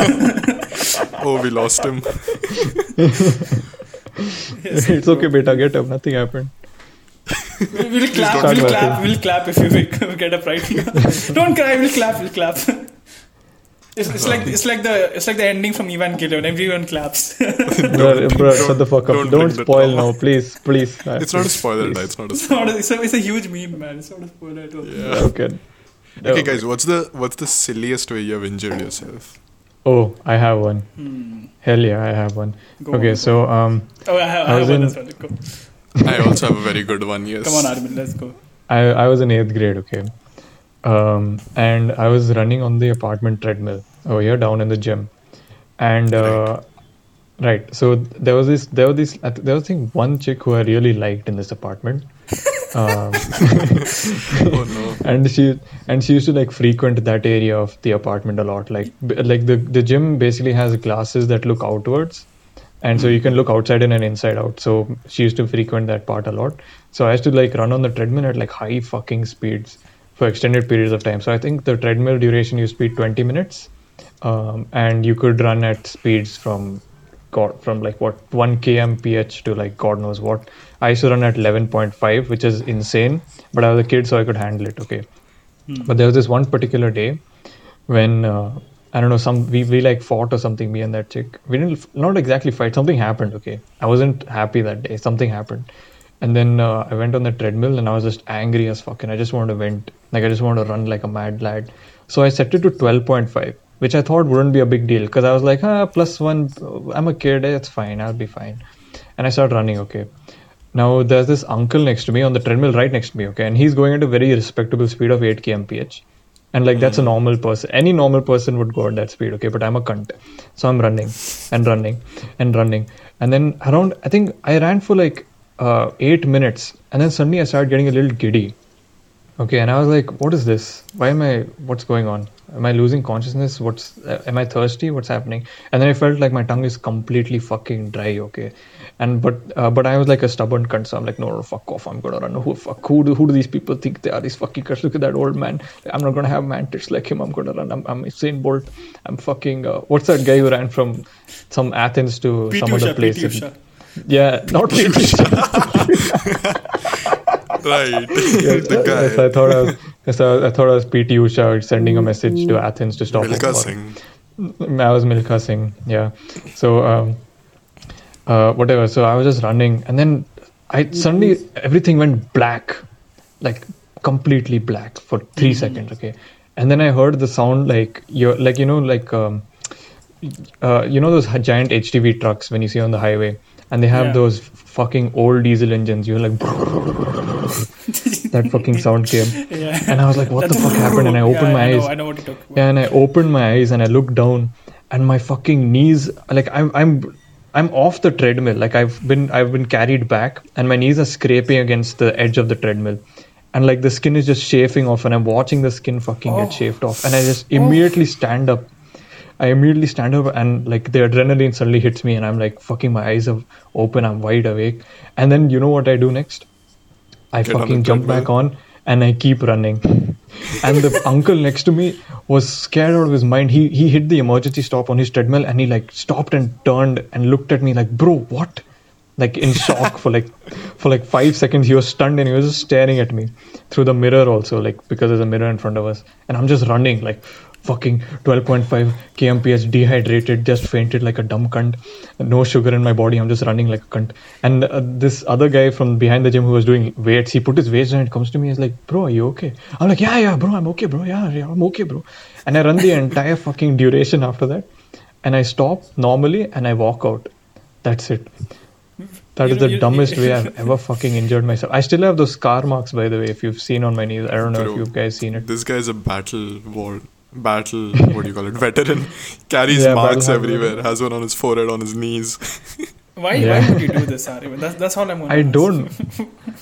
[1.24, 2.02] Oh, we lost him.
[4.18, 5.86] Yes, it's okay, beta, get up.
[5.86, 6.50] Nothing happened.
[7.72, 8.42] We'll, we'll clap.
[8.56, 9.02] We'll clap.
[9.02, 10.60] We'll clap if you we get up right.
[11.34, 11.76] Don't cry.
[11.76, 12.20] We'll clap.
[12.20, 12.56] We'll clap.
[13.94, 16.44] It's, it's like it's like the it's like the ending from Evangelion.
[16.44, 17.36] Everyone claps.
[17.38, 19.28] Bro, bro, shut the fuck up.
[19.28, 21.06] don't Don't, spoil now, please, please.
[21.06, 21.94] Uh, It's not a spoiler, please.
[21.96, 22.02] guy.
[22.04, 22.68] It's not a it's not.
[22.70, 23.98] A, it's, a, it's a huge meme, man.
[23.98, 24.86] It's not a spoiler at all.
[24.86, 25.28] Yeah.
[25.28, 25.48] Okay.
[26.24, 29.38] Okay, guys, what's the what's the silliest way you have injured yourself?
[29.84, 30.80] Oh, I have one.
[30.96, 31.44] Hmm.
[31.60, 32.54] Hell yeah, I have one.
[32.82, 33.16] Go Okay, on.
[33.16, 35.08] so um, Oh, I have, I I was have one as well.
[35.18, 35.28] Go.
[36.06, 37.26] I also have a very good one.
[37.26, 37.44] Yes.
[37.44, 37.96] Come on, Arvind.
[37.96, 38.34] Let's go.
[38.68, 40.02] I I was in eighth grade, okay,
[40.84, 45.08] um, and I was running on the apartment treadmill over here down in the gym,
[45.78, 46.64] and uh, right.
[47.74, 50.62] So there was this, there was this, there was I think one chick who I
[50.62, 52.04] really liked in this apartment.
[52.74, 53.12] Um,
[54.40, 54.96] Oh no.
[55.04, 58.70] and she and she used to like frequent that area of the apartment a lot.
[58.70, 62.24] Like like the the gym basically has glasses that look outwards
[62.82, 64.58] and so you can look outside in and inside out.
[64.58, 66.60] So she used to frequent that part a lot.
[66.92, 69.76] So i used to like run on the treadmill at like high fucking speeds
[70.14, 71.20] for extended periods of time.
[71.20, 73.68] So i think the treadmill duration used to be 20 minutes
[74.22, 76.80] um, and you could run at speeds from
[77.32, 80.50] god from like what 1 kmph to like god knows what.
[80.80, 83.20] I used to run at 11.5 which is insane
[83.52, 85.02] but i was a kid so i could handle it okay?
[85.86, 87.20] But there was this one particular day
[87.86, 88.58] when uh,
[88.92, 91.38] I don't know some we, we like fought or something me and that chick.
[91.48, 93.60] We didn't not exactly fight something happened okay?
[93.80, 95.72] I wasn't happy that day something happened.
[96.20, 99.02] And then uh, I went on the treadmill and I was just angry as fuck
[99.02, 99.90] and I just wanted to vent.
[100.12, 101.72] Like I just wanted to run like a mad lad.
[102.08, 105.24] So I set it to 12.5 which I thought wouldn't be a big deal because
[105.30, 106.42] I was like ah plus one
[106.94, 108.62] I'm a kid it's fine I'll be fine
[109.16, 110.06] and I started running okay
[110.74, 113.46] now there's this uncle next to me on the treadmill right next to me, okay,
[113.46, 116.00] and he's going at a very respectable speed of 8 kmph.
[116.54, 117.70] And like that's a normal person.
[117.70, 119.48] Any normal person would go at that speed, okay.
[119.48, 120.10] But I'm a cunt,
[120.54, 121.10] so I'm running
[121.50, 122.02] and running
[122.38, 122.90] and running.
[123.20, 125.26] And then around, I think I ran for like
[125.58, 128.54] uh, eight minutes, and then suddenly I started getting a little giddy.
[129.40, 130.84] Okay, and I was like, "What is this?
[130.94, 131.40] Why am I?
[131.70, 132.28] What's going on?
[132.54, 133.60] Am I losing consciousness?
[133.60, 133.98] What's?
[133.98, 134.90] Uh, am I thirsty?
[134.90, 138.18] What's happening?" And then I felt like my tongue is completely fucking dry.
[138.18, 138.52] Okay,
[138.98, 141.42] and but uh, but I was like a stubborn cunt, so I'm like, "No, no,
[141.42, 141.86] fuck off!
[141.86, 142.34] I'm gonna run.
[142.34, 142.86] Who fuck?
[142.86, 144.20] Who do, who do these people think they are?
[144.20, 144.82] These fucking cunts.
[144.82, 145.60] Look at that old man.
[145.92, 147.20] I'm not gonna have mantis like him.
[147.20, 147.72] I'm gonna run.
[147.72, 148.64] I'm I'm Usain Bolt.
[149.06, 149.66] I'm fucking.
[149.66, 151.04] Uh, what's that guy who ran from
[151.50, 153.42] some Athens to PT some other place?
[154.06, 154.72] Yeah, not.
[157.64, 158.08] Right.
[158.10, 159.02] yes, the guy.
[159.02, 162.02] yes, I thought I was, yes, I, I thought I was PT Usha sending a
[162.02, 163.54] message to Athens to stop Milkha.
[163.54, 164.80] Singh.
[164.80, 166.10] I was Milkha Singh, yeah.
[166.54, 167.16] So, um,
[168.26, 168.88] uh, whatever.
[168.88, 170.24] So I was just running, and then
[170.70, 172.76] I suddenly everything went black,
[173.40, 173.66] like
[174.02, 175.92] completely black for 3 seconds.
[175.92, 176.14] Okay,
[176.56, 179.42] and then I heard the sound like you like you know like um,
[180.62, 183.38] uh, you know those giant HTV trucks when you see on the highway,
[183.72, 184.12] and they have Yeah.
[184.12, 184.38] those
[184.78, 186.06] fucking old diesel engines.
[186.08, 186.38] You're like
[188.34, 189.78] that fucking sound came, Yeah.
[189.88, 191.08] and I was like, what the fuck happened?
[191.08, 191.82] And I opened yeah, my I eyes.
[191.82, 192.56] Know, I know what you're talking about.
[192.58, 194.50] Yeah, and I opened my eyes and I looked down,
[194.90, 197.16] and my fucking knees, like I'm, I'm,
[197.54, 198.56] I'm off the treadmill.
[198.56, 202.38] Like I've been, I've been carried back, and my knees are scraping against the edge
[202.38, 202.98] of the treadmill,
[203.54, 206.44] and like the skin is just chafing off, and I'm watching the skin fucking Oh.
[206.44, 208.16] get chafed off, and I just immediately oh.
[208.18, 208.64] stand up.
[209.42, 212.92] I immediately stand up and like the adrenaline suddenly hits me and I'm like fucking
[212.92, 213.42] my eyes are
[213.74, 214.82] open, I'm wide awake.
[215.16, 216.46] And then you know what I do next?
[217.32, 219.80] I Get fucking jump back on and I keep running.
[220.64, 223.50] and the uncle next to me was scared out of his mind.
[223.50, 227.04] He he hit the emergency stop on his treadmill and he like stopped and turned
[227.12, 228.62] and looked at me like, bro, what?
[229.18, 230.28] Like in shock for like
[230.76, 231.66] for like five seconds.
[231.66, 233.30] He was stunned and he was just staring at me
[233.70, 236.04] through the mirror also, like because there's a mirror in front of us.
[236.28, 237.24] And I'm just running like
[237.62, 241.76] fucking 12.5 kmph dehydrated just fainted like a dumb cunt.
[242.18, 244.12] No sugar in my body i'm just running like a cunt.
[244.42, 247.56] And uh, this other guy from behind the gym who was doing weights he put
[247.56, 249.52] his weights down and comes to me he's like bro are you okay?
[249.80, 252.04] I'm like yeah yeah bro i'm okay bro yeah, yeah i'm okay bro.
[252.46, 254.64] And i run the entire fucking duration after that.
[255.24, 257.28] And i stop normally and i walk out.
[257.84, 258.26] That's it.
[259.36, 261.72] That You is know, the dumbest way I've ever fucking injured myself.
[261.72, 264.26] I still have those scar marks, by the way, if you've seen on my knees.
[264.26, 265.46] I don't know Bro, if you guys seen it.
[265.46, 267.00] This guy's a battle war,
[267.34, 267.92] battle.
[267.92, 268.54] What do you call it?
[268.54, 269.06] Veteran.
[269.48, 270.82] Carries Yeah, marks everywhere.
[270.82, 272.38] Has one on his forehead, on his knees.
[273.14, 273.60] Why, Yeah.
[273.60, 274.58] why would you do this, Ariman?
[274.58, 275.46] That's, that's all I'm wondering.
[275.48, 275.84] I don't,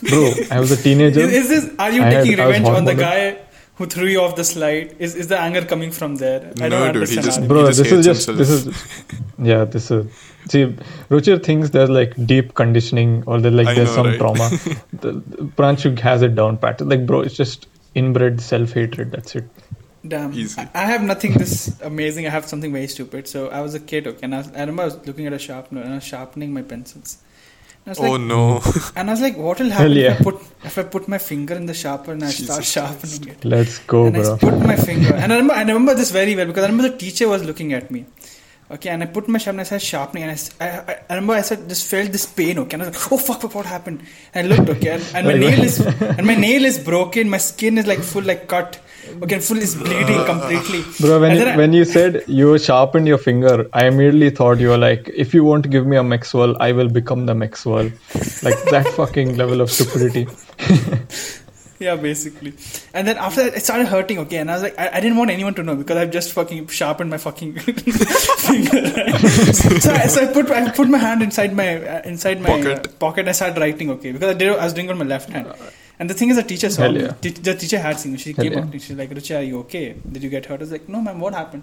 [0.09, 0.31] bro.
[0.51, 1.21] I was a teenager.
[1.21, 1.75] Is, is this?
[1.79, 3.39] Are you I taking I was revenge on the guy
[3.77, 4.97] who threw you off the slide?
[4.99, 6.53] Is is the anger coming from there?
[6.61, 9.15] I No, don't dude, he just- bro He just this is hates just this is
[9.39, 10.13] yeah this is
[10.51, 10.65] see
[11.09, 14.19] ruchir thinks there's like deep conditioning or there like I there's know, some right?
[14.19, 14.51] trauma
[14.93, 19.45] the, the Pranshuk has it down pat like bro it's just inbred self-hatred that's it
[20.07, 20.33] Damn.
[20.33, 20.61] Easy.
[20.61, 22.27] I, I have nothing this amazing.
[22.27, 23.29] I have something very stupid.
[23.29, 25.33] So I was a kid, okay, and I, was, I remember I was looking at
[25.33, 27.19] a sharpener and I was sharpening my pencils.
[27.85, 28.63] And I was oh like, no.
[28.97, 30.35] and I was like, what will happen Hell if I put
[30.65, 33.45] if I put my finger in the sharpener and I start Jesus sharpening it?
[33.45, 36.35] let's go and I bro put my finger, and I remember, I remember this very
[36.35, 38.07] well because I remember the teacher was looking at me.
[38.71, 41.91] Okay, and I put my sharpener, I started sharpening, and I remember I said, just
[41.91, 42.57] felt this pain.
[42.61, 44.01] Okay, and I was like, oh fuck, fuck, what happened?
[44.33, 47.29] And I looked, okay, and, and my nail is and my nail is broken.
[47.29, 48.79] My skin is like full, like cut.
[49.23, 50.83] Okay, and full is bleeding completely.
[51.01, 54.69] bro when you, I- when you said you sharpened your finger i immediately thought you
[54.75, 57.91] were like if you want to give me a maxwell i will become the maxwell
[58.49, 60.27] like that fucking level of stupidity
[61.83, 62.53] Yeah, basically.
[62.93, 64.19] And then after that, it started hurting.
[64.19, 66.33] Okay, and I was like, I, I didn't want anyone to know because I've just
[66.35, 68.83] fucking sharpened my fucking finger.
[69.81, 72.87] so, I, so I put I put my hand inside my uh, inside my Pocket.
[72.87, 73.29] Uh, pocket.
[73.29, 73.91] I started writing.
[73.93, 75.47] Okay, because I did I was doing it on my left hand.
[76.01, 77.03] And the thing is, the teacher saw me.
[77.03, 77.13] yeah.
[77.13, 78.19] Te- the teacher had seen me.
[78.19, 78.61] She Hell came yeah.
[78.61, 78.79] up to me.
[78.81, 79.95] She's like, Ruchi, are you okay?
[80.11, 80.61] Did you get hurt?
[80.61, 81.21] I was like, no, ma'am.
[81.21, 81.63] What happened?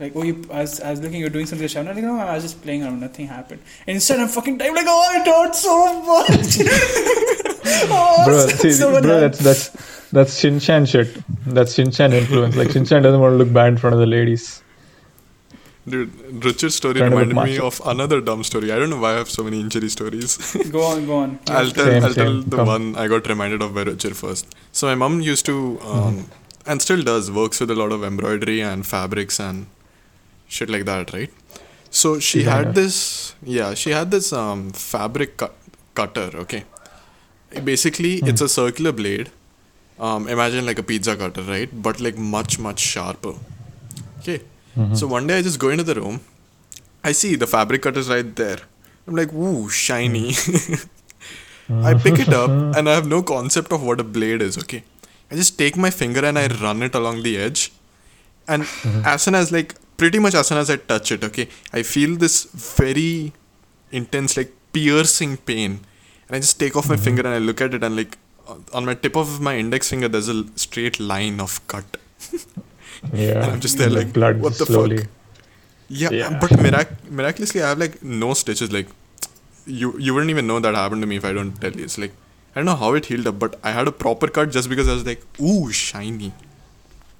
[0.00, 1.68] Like, oh, you, I was, I was looking, you're doing something.
[1.76, 3.00] I'm like, no, ma'am, I was just playing around.
[3.00, 3.60] Nothing happened.
[3.86, 4.74] And instead, I'm fucking dying.
[4.74, 6.58] Like, oh, it hurts so much.
[7.90, 9.68] oh, bro so- see, so bro that's that's
[10.10, 13.94] that's shinchan shit that's shinchan influence like shinchan doesn't want to look bad in front
[13.94, 14.62] of the ladies
[15.90, 16.12] Dude,
[16.44, 18.70] Ruchir's story Kind of reminded me of another dumb story.
[18.72, 20.36] I don't know why I have so many injury stories.
[20.72, 21.38] Go on, go on.
[21.48, 22.66] I'll tell, Same, I'll tell the Come.
[22.66, 24.54] one I got reminded of by Ruchir first.
[24.72, 26.26] So my mom used to, um,
[26.66, 29.66] and still does, works with a lot of embroidery and fabrics and
[30.48, 31.30] shit like that, right?
[31.90, 32.66] So she Designer.
[32.66, 35.54] had this, yeah, she had this um, fabric cut,
[35.94, 36.64] cutter, okay?
[37.64, 39.30] Basically, it's a circular blade.
[39.98, 41.70] Um, imagine like a pizza cutter, right?
[41.72, 43.34] But like much, much sharper.
[44.20, 44.42] Okay.
[44.94, 46.20] So one day I just go into the room.
[47.02, 48.58] I see the fabric cutters right there.
[49.06, 50.34] I'm like, ooh, shiny.
[51.70, 54.84] I pick it up and I have no concept of what a blade is, okay?
[55.30, 57.72] I just take my finger and I run it along the edge.
[58.46, 58.66] And
[59.04, 62.16] as soon as, like, pretty much as soon as I touch it, okay, I feel
[62.16, 62.44] this
[62.78, 63.32] very
[63.90, 65.80] intense, like, piercing pain.
[66.28, 67.04] And I just take off my mm-hmm.
[67.04, 68.16] finger and I look at it and, like,
[68.72, 71.98] on my tip of my index finger, there's a straight line of cut.
[73.12, 73.42] Yeah.
[73.42, 74.98] And I'm just there, like, blood what the slowly.
[74.98, 75.08] fuck?
[75.88, 76.38] Yeah, Yeah.
[76.40, 78.72] but mirac- miraculously, I have like no stitches.
[78.72, 78.88] Like,
[79.66, 81.84] you you wouldn't even know that happened to me if I don't tell you.
[81.84, 82.12] It's like
[82.54, 84.88] I don't know how it healed up, but I had a proper cut just because
[84.88, 86.32] I was like, ooh, shiny.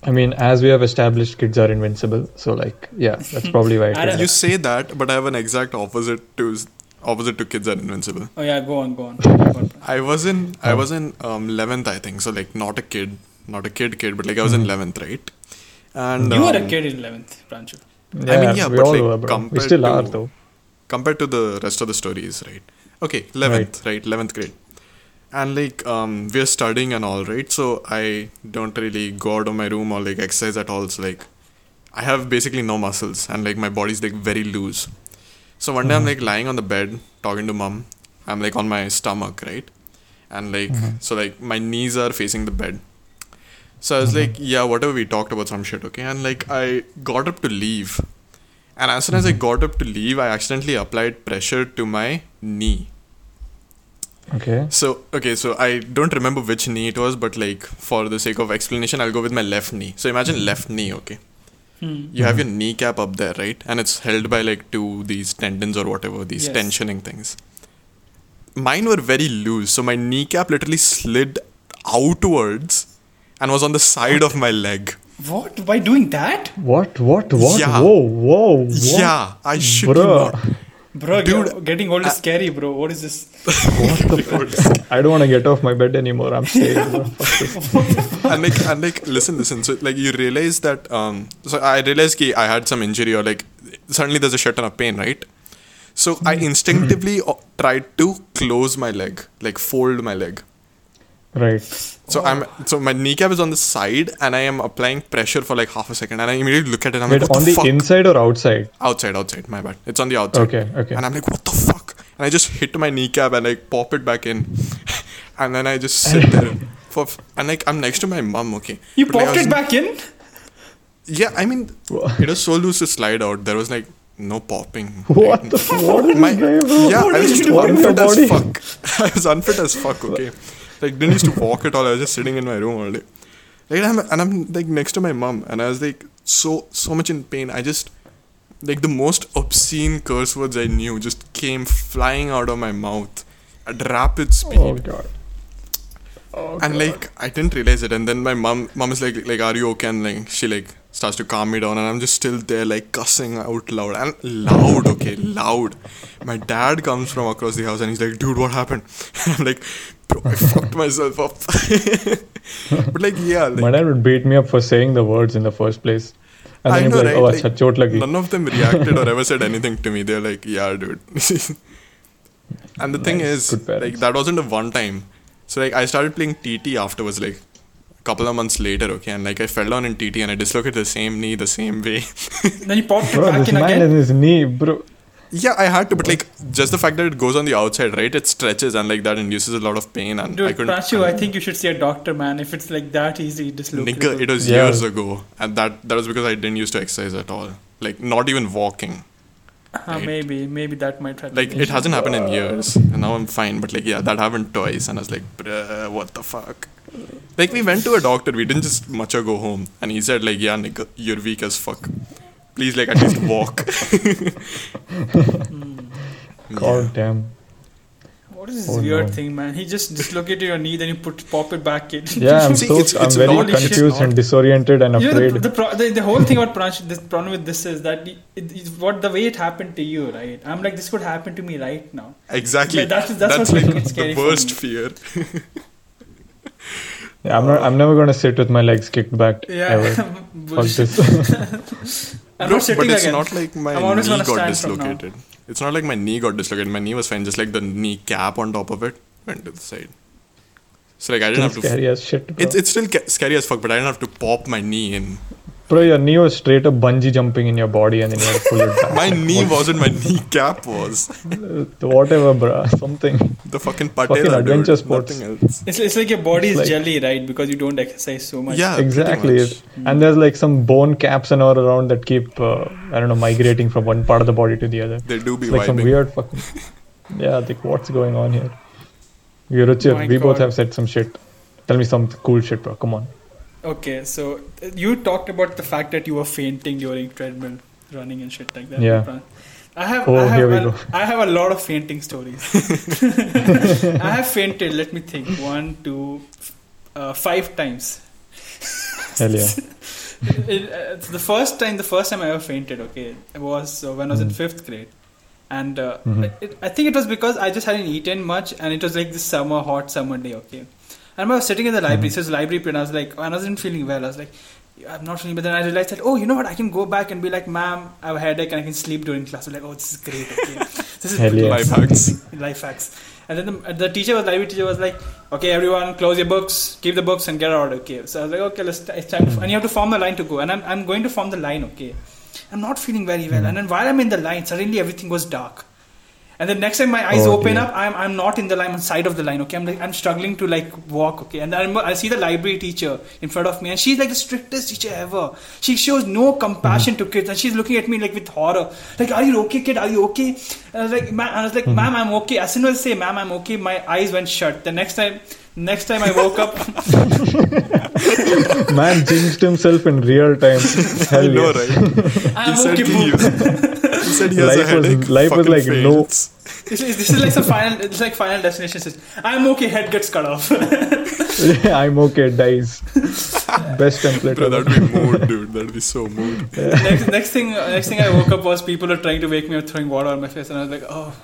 [0.02, 2.28] I mean, as we have established, kids are invincible.
[2.36, 3.88] So, like, yeah, that's probably why.
[3.90, 4.14] It I.
[4.24, 6.56] You say that, but I have an exact opposite to
[7.02, 8.28] opposite to kids are invincible.
[8.36, 9.16] Oh yeah, go on, go on.
[9.16, 9.30] Go
[9.62, 9.70] on.
[9.86, 12.20] I was in I was in um, 11th, I think.
[12.20, 13.16] So like not a kid,
[13.56, 15.30] not a kid kid, but like I was in 11th, right?
[16.06, 17.76] And You were a um, kid in eleventh, Pranchu.
[18.14, 19.36] yeah, I mean, yeah, we but all like were, bro.
[19.36, 20.30] We compared still are, to- though.
[20.94, 22.62] compared to the rest of the stories, right?
[23.06, 24.02] Okay, 11th, right?
[24.10, 24.52] 11th grade.
[25.40, 27.50] And like, um, we're studying and all, right?
[27.58, 30.88] So I don't really go out of my room or like exercise at all.
[30.88, 31.24] So like,
[31.92, 34.88] I have basically no muscles and like my body's like very loose.
[35.58, 37.86] So one day I'm like lying on the bed talking to mom.
[38.26, 39.68] I'm like on my stomach, right?
[40.30, 42.80] And like, so like my knees are facing the bed.
[43.80, 44.18] So I was mm-hmm.
[44.18, 46.02] like, yeah, whatever we talked about some shit, okay?
[46.02, 48.00] And like, I got up to leave.
[48.76, 49.38] And as soon as I mm-hmm.
[49.38, 52.88] got up to leave, I accidentally applied pressure to my knee.
[54.34, 54.66] Okay.
[54.70, 58.38] So, okay, so I don't remember which knee it was, but like, for the sake
[58.38, 59.94] of explanation, I'll go with my left knee.
[59.96, 60.44] So imagine mm-hmm.
[60.44, 61.18] left knee, okay?
[61.80, 62.08] Hmm.
[62.12, 63.62] You have your kneecap up there, right?
[63.64, 66.56] And it's held by like two these tendons or whatever, these Yes.
[66.56, 67.36] tensioning things.
[68.56, 71.38] Mine were very loose, so my kneecap literally slid
[71.86, 72.87] outwards
[73.40, 74.94] and was on the side of my leg.
[75.26, 75.64] What?
[75.66, 76.98] By doing that, What?
[77.00, 77.32] What?
[77.32, 77.58] What?
[77.60, 77.80] Yeah.
[77.80, 77.98] Whoa!
[77.98, 78.64] Whoa!
[78.64, 79.00] What?
[79.00, 80.32] Yeah, I should Bruh.
[80.32, 80.44] not.
[80.94, 81.22] bro?
[81.22, 82.70] Dude, getting old is scary, bro.
[82.72, 83.16] What is this?
[83.44, 84.92] What the fuck?
[84.92, 86.32] I don't want to get off my bed anymore.
[86.34, 86.92] I'm scared.
[86.92, 87.04] bro.
[88.32, 92.18] And like and like listen listen so like you realize that um so i realized
[92.18, 93.44] ki i had some injury or like
[93.98, 95.24] suddenly there's a shit ton of pain right
[96.02, 98.08] so i instinctively o- tried to
[98.40, 100.42] close my leg like fold my leg
[101.44, 101.97] Right.
[102.08, 105.54] So i'm so my kneecap is on the side and i am applying pressure for
[105.56, 107.38] like half a second and i immediately look at it and i'm Wait, like what
[107.38, 108.70] on the, the fuck inside or outside?
[108.80, 110.64] outside outside my bad it's on the outside Okay.
[110.82, 110.94] Okay.
[110.94, 113.92] and i'm like what the fuck and i just hit my kneecap and like pop
[113.94, 114.46] it back in
[115.38, 116.54] and then i just sit there
[116.88, 119.72] for and like i'm next to my mom okay You But, popped was it back
[119.72, 119.98] in?
[121.10, 123.42] Yeah, I mean, Wha- it was so loose to slide out.
[123.46, 123.86] There was like
[124.18, 124.88] no popping.
[125.08, 125.56] What the?
[125.56, 126.88] f- What is My, this guy, bro?
[126.90, 129.00] yeah, I was just What is your unfit as fuck.
[129.00, 130.04] I was unfit as fuck.
[130.04, 130.30] Okay,
[130.82, 131.86] like didn't used to walk at all.
[131.86, 133.02] I was just sitting in my room all day.
[133.70, 136.94] Like I'm, and I'm like next to my mom, and I was like so so
[136.94, 137.50] much in pain.
[137.50, 137.90] I just
[138.62, 143.24] like the most obscene curse words I knew just came flying out of my mouth
[143.66, 145.08] at rapid oh, speed Oh god.
[146.34, 146.82] Oh, and God.
[146.82, 149.70] like I didn't realize it, and then my mom mom is like like Are you
[149.70, 149.88] okay?
[149.88, 152.92] And like she like starts to calm me down, and I'm just still there like
[152.92, 155.76] cussing out loud and loud, okay, loud.
[156.24, 158.82] My dad comes from across the house and he's like, dude, what happened?
[159.26, 159.62] And I'm like,
[160.08, 161.34] bro, I fucked myself up.
[162.92, 165.42] but like yeah, like, my dad would beat me up for saying the words in
[165.42, 166.14] the first place.
[166.64, 167.42] And I then he'd know, like, right?
[167.42, 167.98] oh, Like, chot lagi.
[168.00, 170.02] None of them reacted or ever said anything to me.
[170.02, 171.00] They're like, yeah, dude.
[172.80, 175.04] and the thing is, like, that wasn't a one time.
[175.46, 177.40] So, like, I started playing TT afterwards, like,
[178.08, 179.12] couple of months later, okay?
[179.16, 181.76] And, like, I fell down in TT and I dislocated the same knee the same
[181.88, 182.00] way.
[182.68, 183.90] Then you popped it Bro, back this in man again.
[184.00, 184.74] his knee, bro.
[185.44, 186.22] yeah, I had to, but, like,
[186.60, 188.14] just the fact that it goes on the outside, right?
[188.20, 190.14] It stretches and, like, that induces a lot of pain.
[190.22, 190.74] And I Dude, couldn't.
[190.74, 192.40] Pranchu, I think you should see a doctor, man.
[192.46, 194.00] If it's like that easy, dislocated.
[194.02, 194.64] Nigga, it was Yeah.
[194.64, 195.06] years ago.
[195.38, 197.50] And that, that was because I didn't used to exercise at all.
[197.88, 198.96] Like, not even walking.
[199.74, 200.06] Ah, right.
[200.12, 203.56] maybe, maybe that might have like it hasn't happened in years and now i'm fine
[203.64, 206.66] but like yeah that happened twice and i was like Bruh, what the fuck
[207.36, 210.24] like we went to a doctor we didn't just much go home and he said
[210.24, 211.88] like yeah nigga you're weak as fuck
[212.54, 213.60] please like at least walk
[214.88, 215.78] hmm.
[216.54, 217.30] God damn.
[218.32, 219.12] What is this Oh, weird no.
[219.12, 219.52] thing, man?
[219.54, 222.04] He just dislocated your knee, then you put pop it back in.
[222.16, 225.34] Yeah, I'm See, so it's- I'm it's very confused and disoriented and You know, afraid.
[225.34, 228.06] the, the, pro- the, the whole thing about Pranch, the problem with this is that
[228.06, 230.40] it, it, what the way it happened to you, right?
[230.46, 232.14] I'm like, this could happen to me right now.
[232.30, 234.90] exactly Like, that's- that's that's what like makes it scary the for worst fear
[237.24, 237.62] yeah, I'm not.
[237.62, 239.94] I'm never gonna sit with my legs kicked back Yeah, ever.
[240.46, 242.14] Fuck this.
[242.40, 243.12] I'm Bro, not sitting but it's again.
[243.14, 244.46] not like my knee got stand from now.
[244.94, 245.12] dislocated
[245.48, 247.96] it's not like my knee got dislocated my knee was fine just like the knee
[248.06, 249.88] cap on top of it went to the side
[250.98, 252.28] so like i didn't have to scary as shit.
[252.28, 252.36] Bro.
[252.44, 254.94] It's it's still ca- scary as fuck, but I didn't have to pop my knee
[254.94, 255.18] in.
[255.68, 258.40] Bro, your knee was straight up bungee jumping in your body and then you had
[258.40, 258.94] to pull it back.
[258.94, 261.08] My knee wasn't, my kneecap was.
[261.80, 262.64] Whatever, bro.
[262.68, 263.18] Something.
[263.44, 264.78] The fucking Fucking patella, adventure dude.
[264.78, 265.18] sports.
[265.20, 265.62] Nothing else.
[265.66, 267.26] It's, it's like your body is like- jelly, right?
[267.26, 268.56] Because you don't exercise so much.
[268.58, 269.40] Yeah, pretty exactly.
[269.40, 269.60] much.
[269.84, 273.14] And there's like some bone caps and all around that keep, uh, I don't know,
[273.14, 275.00] migrating from one part of the body to the other.
[275.00, 275.84] They do be It's like some vibing.
[275.84, 276.40] weird fucking.
[277.18, 278.50] Yeah, like what's going on here?
[279.50, 280.44] You, Ruchir, My we both God.
[280.44, 281.16] have said some shit.
[281.66, 282.74] Tell me some cool shit, bro.
[282.76, 283.06] Come on.
[283.64, 287.58] Okay, so uh, you talked about the fact that you were fainting during treadmill
[287.92, 288.80] running and shit like that.
[288.80, 289.18] Yeah.
[289.76, 290.74] I have, Oh, I have, here we a- go.
[290.92, 292.42] I have a lot of fainting stories.
[294.00, 294.74] I have fainted.
[294.74, 295.28] Let me think.
[295.40, 296.20] One, two,
[296.96, 298.00] uh, five times.
[299.18, 299.46] Hell yeah.
[300.48, 302.80] it, uh, the first time, the first time I ever fainted.
[302.80, 304.32] Okay, it was uh, when I was in Mhm.
[304.40, 304.88] fifth grade,
[305.50, 306.24] and uh, Mhm.
[306.24, 308.96] it, it- I think it was because I just hadn't eaten much, and it was
[308.96, 310.34] like this summer, hot summer day.
[310.34, 310.66] Okay,
[311.18, 312.08] and I was sitting in the library.
[312.08, 312.12] Mhm.
[312.14, 312.76] So it was library period.
[312.76, 314.04] and I was like, I wasn't feeling well.
[314.04, 314.32] I was like.
[314.90, 316.46] I'm not feeling, but then I realized that oh, you know what?
[316.46, 318.74] I can go back and be like, "Ma'am, I have a headache and I can
[318.80, 320.28] sleep during class." I'm like, "Oh, this is great.
[320.34, 320.54] Okay,
[321.04, 321.48] this is Hell yeah.
[321.54, 322.02] Life hacks.
[322.42, 322.84] life hacks."
[323.28, 324.94] And then the, the teacher was library teacher was like,
[325.38, 328.32] "Okay, everyone, close your books, keep the books, and get out." Okay, so I was
[328.36, 330.38] like, "Okay, let's it's time." To, and you have to form the line to go,
[330.46, 331.64] and I'm I'm going to form the line.
[331.72, 331.90] Okay,
[332.52, 335.26] I'm not feeling very well, and then while I'm in the line, suddenly everything was
[335.38, 335.64] dark.
[336.40, 337.64] And then next time my eyes Oh, open dear.
[337.64, 339.40] up, I'm, I'm not in the line, I'm side of the line.
[339.42, 341.20] Okay, I'm like I'm struggling to like walk.
[341.22, 343.98] Okay, and I remember I see the library teacher in front of me, and she's
[343.98, 345.34] like the strictest teacher ever.
[345.60, 348.70] She shows no compassion to kids, and she's looking at me like with horror.
[349.00, 349.78] Like, are you okay, kid?
[349.78, 350.36] Are you okay?
[350.72, 351.74] And I was like, ma'am, I was like, mm-hmm.
[351.74, 352.38] ma'am, I'm okay.
[352.38, 354.62] As soon as I say, ma'am, I'm okay, my eyes went shut.
[354.62, 355.18] The next time,
[355.56, 356.54] next time I woke up,
[358.72, 360.60] Man jinxed himself in real time.
[361.10, 361.56] Hell I know, yes.
[361.56, 362.36] right?
[362.36, 362.84] I'm okay.
[364.08, 364.32] He, poop.
[364.32, 366.02] used- he said he has a Life was- life was fucking like, no.
[366.04, 367.80] This is, this is like some final.
[367.80, 368.80] It's like final destination.
[368.80, 369.68] Says, I'm okay.
[369.68, 370.50] Head gets cut off.
[370.50, 372.30] Yeah, I'm okay.
[372.30, 372.80] Dies.
[373.78, 374.36] Best template.
[374.36, 375.52] Bro, that'd be mood, dude.
[375.52, 376.56] That'd be so mood.
[376.56, 379.56] next, next thing, next thing I woke up was people are trying to wake me
[379.56, 381.14] up, throwing water on my face, and I was like, oh,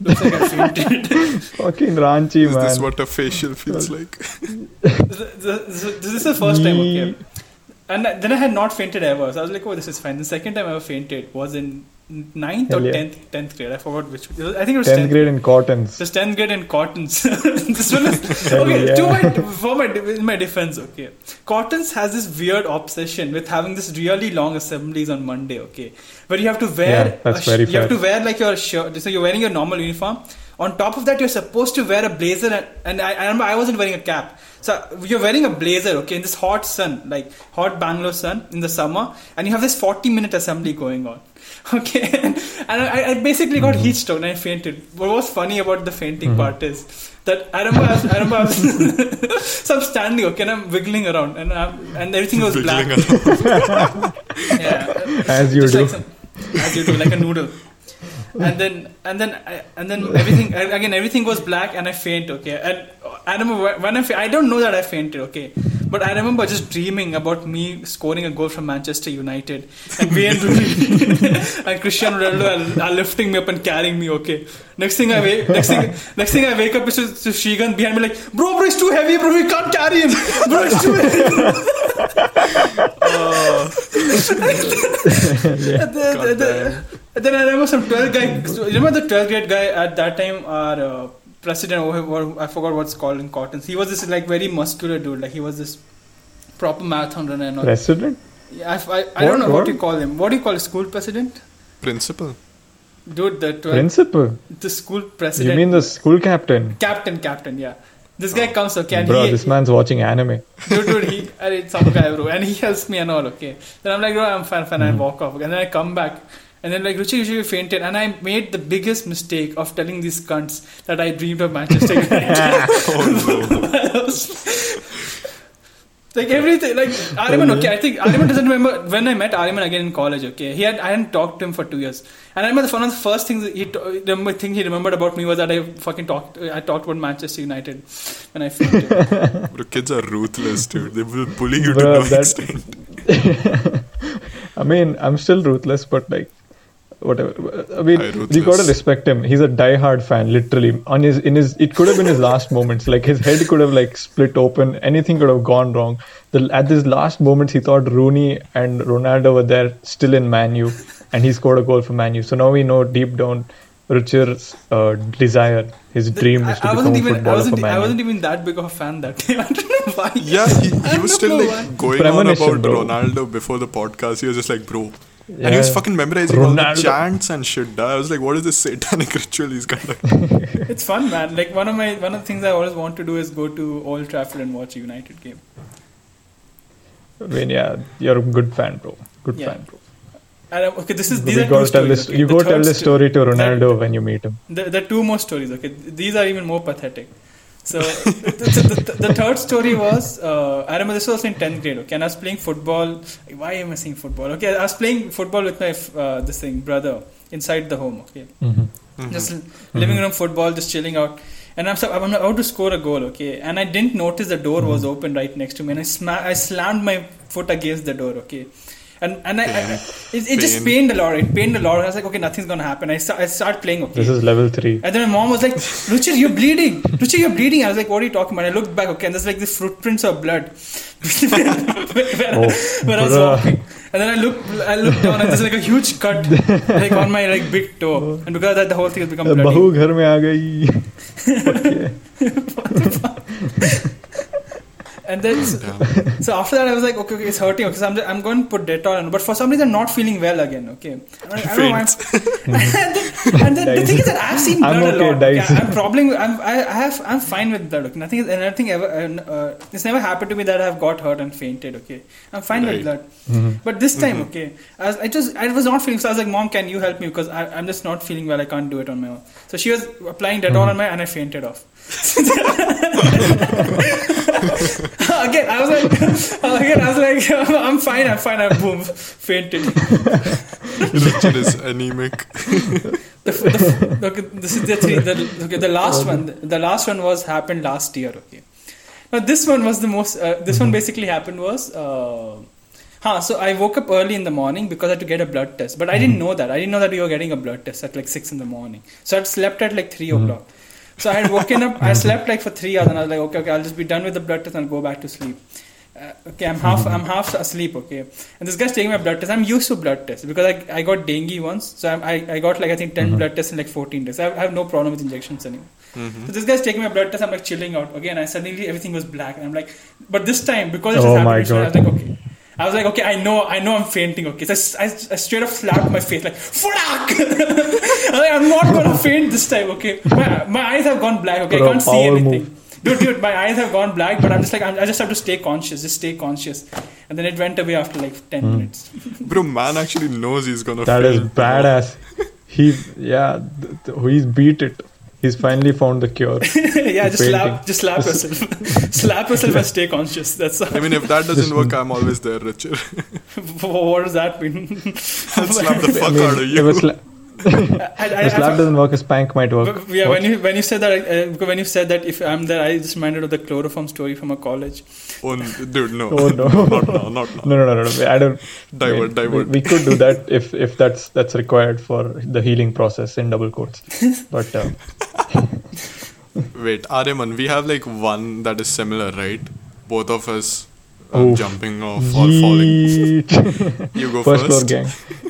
[0.00, 1.06] looks like I fainted.
[1.62, 2.64] Fucking Ranchi, Is man.
[2.64, 4.18] this what a facial feels like?
[4.18, 7.06] this, this, this is the first time, okay.
[7.06, 7.14] Ye-
[7.88, 10.16] And then I had not fainted ever, so I was like, oh, this is fine.
[10.18, 11.84] The second time I ever fainted was in
[12.34, 12.92] ninth or yeah.
[12.92, 13.72] tenth, tenth grade.
[13.72, 14.30] I forgot which.
[14.30, 15.98] I think it was 10th tenth grade in cottons.
[15.98, 17.22] Just 10th grade in cottons.
[17.22, 18.86] this one is okay.
[18.86, 18.94] yeah.
[18.94, 21.10] To my for my in my defense, okay.
[21.46, 25.92] Cottons has this weird obsession with having this really long assemblies on Monday, okay,
[26.26, 28.56] where you have to wear Yeah, that's sh- very you have to wear like your
[28.56, 28.96] shirt.
[28.96, 30.18] So you're wearing your normal uniform.
[30.58, 33.44] On top of that, you're supposed to wear a blazer, and, and I, I remember
[33.44, 34.38] I wasn't wearing a cap.
[34.62, 34.72] So
[35.10, 38.68] you're wearing a blazer, okay, in this hot sun, like hot Bangalore sun in the
[38.68, 39.04] summer,
[39.36, 41.20] and you have this 40 minute assembly going on.
[41.74, 43.84] Okay, and I, I basically got Mm-hmm.
[43.84, 44.76] heat stroke and I fainted.
[45.00, 46.78] What was funny about the fainting part is
[47.24, 50.70] that I remember, I, was, I remember, I was so I'm standing, okay, and I'm
[50.70, 52.86] wiggling around, and I'm, and everything was black.
[52.86, 54.12] Wiggling.
[54.60, 55.80] Yeah, As you do.
[55.80, 56.04] like some,
[56.54, 57.48] as you do, like a noodle.
[58.38, 59.38] And then, and then,
[59.76, 60.94] and then everything again.
[60.94, 62.30] Everything was black, and I faint.
[62.30, 62.88] Okay, and
[63.26, 65.20] I remember when I, fa- I don't know that I fainted.
[65.28, 65.52] Okay,
[65.90, 69.68] but I remember just dreaming about me scoring a goal from Manchester United,
[70.00, 70.64] and Wayne Rooney
[71.66, 74.08] and Cristiano Ronaldo are, are lifting me up and carrying me.
[74.08, 74.46] Okay,
[74.78, 77.76] next thing I wake, next thing, next thing I wake up is to, to Shigan
[77.76, 80.10] behind me like, bro, bro, it's too heavy, bro, we can't carry him,
[80.48, 81.68] bro, it's too heavy.
[83.14, 83.70] Oh.
[85.74, 86.84] And then, and then-
[87.14, 88.24] and then I remember some 12th guy.
[88.68, 90.44] you remember the 12th grade guy at that time?
[90.46, 91.08] Our uh,
[91.42, 93.66] president, or or I forgot what's called in Cottons.
[93.66, 95.20] He was this like very muscular dude.
[95.20, 95.78] Like he was this
[96.58, 97.46] proper marathon runner.
[97.46, 97.64] And all.
[97.64, 98.18] President?
[98.50, 99.68] Yeah, I, I, I don't know what, what?
[99.68, 100.16] you call him.
[100.18, 101.40] What do you call a school president?
[101.80, 102.34] Principal.
[103.12, 104.38] Dude, the 12th, Principal?
[104.60, 105.54] the school president.
[105.54, 106.76] You mean the school captain?
[106.76, 107.18] captain?
[107.18, 107.74] Captain, yeah.
[108.16, 110.40] This guy comes okay, and Bro, he, this man's watching anime.
[110.68, 113.56] dude, dude, he, it's some guy, bro, and he helps me and all, okay.
[113.82, 114.86] Then I'm like, bro, I'm fine, fine, Hmm.
[114.86, 116.20] I walk off, and then I come back,
[116.62, 120.20] and then like, Ruchi usually fainted, and I made the biggest mistake of telling these
[120.26, 122.66] cunts that I dreamed of Manchester United.
[122.88, 124.04] Oh,
[126.14, 129.86] like everything, like Aryaman, okay, I think Aryaman doesn't remember when I met Aryaman again
[129.86, 130.54] in college, okay.
[130.54, 132.02] He had I hadn't talked to him for two years,
[132.36, 134.92] and I remember the one of the first things he to- the thing he remembered
[134.92, 137.82] about me was that I fucking talked, I talked about Manchester United
[138.32, 138.88] when I fainted.
[139.54, 140.92] Bro, kids are ruthless, dude.
[140.92, 142.64] They will bully you to Bro, no that- extent.
[144.54, 146.30] I mean, I'm still ruthless, but like,
[147.02, 147.66] whatever.
[147.76, 149.22] I mean, I you gotta respect him.
[149.22, 150.82] He's a die-hard fan, literally.
[150.86, 152.88] On his, in his, it could have been his last moments.
[152.88, 154.76] Like his head could have like split open.
[154.76, 155.98] Anything could have gone wrong.
[156.32, 160.70] The, at his last moments, he thought Rooney and Ronaldo were there, still in Manu,
[161.12, 162.22] and he scored a goal for Manu.
[162.22, 163.44] So now we know deep down,
[163.88, 167.56] Ruchir's uh, desire, his dream is to I, I become wasn't a even I wasn't
[167.56, 167.80] for Man I U.
[167.80, 169.36] wasn't even that big of a fan that day.
[169.38, 170.12] I don't know why.
[170.14, 171.74] Yeah, he, I he was still like why.
[171.76, 172.84] going on about bro.
[172.84, 174.20] Ronaldo before the podcast.
[174.20, 174.92] He was just like, bro.
[175.40, 177.78] And he was fucking memorizing all the chants and shit.
[177.80, 180.40] I was like, what is this satanic ritual he's conducting?
[180.72, 181.34] It's fun, man.
[181.36, 183.46] Like one of my one of the things I always want to do is go
[183.60, 185.40] to Old Trafford and watch a United game.
[187.20, 188.96] I mean, yeah, you're a good fan, bro.
[189.24, 189.52] Good Yeah.
[189.52, 189.78] fan, bro.
[190.50, 191.88] And, okay, this is these You are go two tell stories.
[191.98, 192.08] this.
[192.08, 192.18] okay?
[192.18, 194.38] You The go tell this story to that- Ronaldo when you meet him.
[194.50, 195.68] The, the two more stories, okay?
[196.02, 197.08] These are even more pathetic.
[197.64, 201.62] So, the, the, the, the third story was uh, I remember this was in 10th
[201.62, 201.94] grade, okay?
[201.94, 203.00] And I was playing football.
[203.36, 204.32] Why am I saying football?
[204.32, 208.26] Okay, I was playing football with my uh, this thing brother inside the home, okay?
[208.42, 209.10] Mm-hmm.
[209.12, 209.32] Just
[209.74, 211.20] living room football, just chilling out.
[211.56, 213.40] And I'm, so, I'm about to score a goal, okay?
[213.40, 216.22] And I didn't notice the door was open right next to me, and I, sma-
[216.22, 218.46] I slammed my foot against the door, okay?
[219.02, 219.62] and and I, I,
[220.16, 221.16] it, it just pained a lot.
[221.18, 221.80] It pained a lot.
[221.80, 222.90] I was like, okay, nothing's gonna happen.
[222.90, 223.82] I, I start playing.
[223.84, 224.74] Okay, this is level three.
[224.82, 225.54] And then my mom was like,
[225.92, 226.82] Ruchir, you're bleeding.
[227.02, 227.64] Ruchir, you're bleeding.
[227.64, 228.46] I was like, what are you talking about?
[228.46, 228.88] And I looked back.
[228.94, 230.44] Okay, and there's like this footprints of blood
[231.32, 232.48] when, oh,
[232.86, 233.60] I was walking.
[233.92, 236.26] And then I looked, I looked down, and there's like a huge cut,
[236.68, 238.22] like on my like big toe.
[238.24, 239.70] And because of that, the whole thing has become bloody.
[239.78, 240.68] घर में आ गई.
[245.04, 245.58] And then, so,
[246.20, 247.66] so after that, I was like, okay, okay, it's hurting.
[247.66, 249.10] Okay, so I'm, I'm going to put Dettol on.
[249.10, 250.68] But for some reason, I'm not feeling well again.
[250.70, 251.00] Okay, I'm
[251.30, 251.78] like, I don't know why.
[251.80, 251.88] I'm-
[252.46, 252.96] and then,
[253.46, 255.16] and then the thing is that I've seen blood I'm a lot.
[255.22, 255.50] Okay, dice.
[255.50, 257.86] I'm probably, I'm, I, I have, I'm fine with blood.
[257.86, 258.86] Okay, nothing, is- nothing ever.
[258.86, 261.74] Uh, it's never happened to me that I've got hurt and fainted.
[261.76, 262.82] Okay, I'm fine with Right.
[262.84, 263.00] blood.
[263.30, 263.50] Mm-hmm.
[263.64, 265.98] But this time, okay, I, was, I just, I was not feeling.
[265.98, 268.26] So I was like, Mom, can you help me because I, I'm just not feeling
[268.28, 268.40] well.
[268.40, 269.20] I can't do it on my own.
[269.48, 270.70] So she was applying Dettol Mm-hmm.
[270.70, 271.64] on my, and I fainted off.
[275.28, 275.92] again, I was like,
[276.60, 278.40] again, I was like, I'm fine, I'm fine.
[278.40, 279.62] I boom, fainted.
[279.62, 282.28] Ruchir is anemic.
[283.24, 284.98] The, the, okay, this is the three.
[284.98, 288.10] The, okay, the last one, the last one was happened last year.
[288.10, 288.42] Okay,
[289.12, 290.16] now this one was the most.
[290.16, 291.74] Uh, this one basically happened was.
[291.74, 292.42] Uh,
[293.02, 295.26] Huh, so I woke up early in the morning because I had to get a
[295.26, 295.76] blood test.
[295.76, 296.52] But I didn't know that.
[296.52, 298.44] I didn't know that you were getting a blood test at like 6 in the
[298.44, 298.84] morning.
[299.02, 300.46] So I'd slept at like 3 o'clock.
[300.98, 303.18] So I had woken up, I slept like for 3 hours and I was like,
[303.20, 305.36] okay, okay, I'll just be done with the blood test and go back to sleep.
[305.94, 308.00] Uh, okay, I'm half, I'm half asleep, okay.
[308.40, 309.30] And this guy's taking my blood test.
[309.30, 311.66] I'm used to blood tests because I, I got dengue once.
[311.66, 314.18] So I'm, I, I got like, I think 10 blood tests in like 14 days.
[314.18, 315.66] I have, I have no problem with injections anymore.
[315.94, 316.26] Mm-hmm.
[316.26, 317.22] So this guy's taking my blood test.
[317.22, 317.94] I'm like chilling out.
[317.94, 319.68] Again, I suddenly everything was black, and I'm like,
[320.08, 322.16] but this time because it just Oh happened, my recently, I was like, okay.
[322.58, 324.26] I was like, okay, I know, I know, I'm fainting.
[324.28, 326.70] Okay, so I, I, I straight up slapped my face like, fuck!
[327.10, 327.14] I
[328.10, 329.70] was like, I'm not gonna faint this time.
[329.72, 331.40] Okay, my, my eyes have gone black.
[331.42, 332.44] Okay, Bro, I can't see anything.
[332.44, 332.58] move.
[332.84, 335.08] Dude, dude, my eyes have gone black, but I'm just like, I'm, I just have
[335.08, 336.68] to stay conscious, just stay conscious.
[337.08, 338.50] And then it went away after like 10 Hmm.
[338.56, 338.88] minutes.
[339.20, 341.12] Bro, man actually knows he's gonna That fail.
[341.12, 341.96] is badass.
[342.46, 344.80] He, yeah, th- th- he's beat it.
[345.22, 346.40] He's finally found the cure.
[346.54, 348.34] yeah, just slap, just slap yourself,
[348.92, 350.34] slap yourself and stay conscious.
[350.34, 350.76] That's all.
[350.76, 352.76] I mean, if that doesn't work, I'm always there, Ruchir.
[353.62, 354.66] what does that mean?
[354.84, 357.11] I'll slap the fuck I mean, out of you.
[357.46, 359.74] A, sla- I, I, slap doesn't work, a spank might work.
[359.74, 362.46] But, yeah, when you when you said that, uh, when you said that, if I'm
[362.46, 364.84] there, I just reminded of the chloroform story from a college.
[365.22, 366.10] Oh, n- dude, no.
[366.18, 366.48] Oh, no.
[366.66, 367.42] not now, not now.
[367.44, 368.10] No, no, no, no, no.
[368.10, 368.40] I don't.
[368.76, 369.46] Divert, wait, divert.
[369.48, 373.30] We, we could do that if if that's that's required for the healing process in
[373.30, 373.82] double quotes.
[374.30, 374.70] But uh,
[376.56, 379.40] Wait, Aryaman, we have like one that is similar, right?
[379.88, 380.66] Both of us
[381.12, 381.38] um, Oof.
[381.38, 383.24] jumping off or falling.
[383.94, 384.46] You go first first.
[384.46, 384.86] floor gang.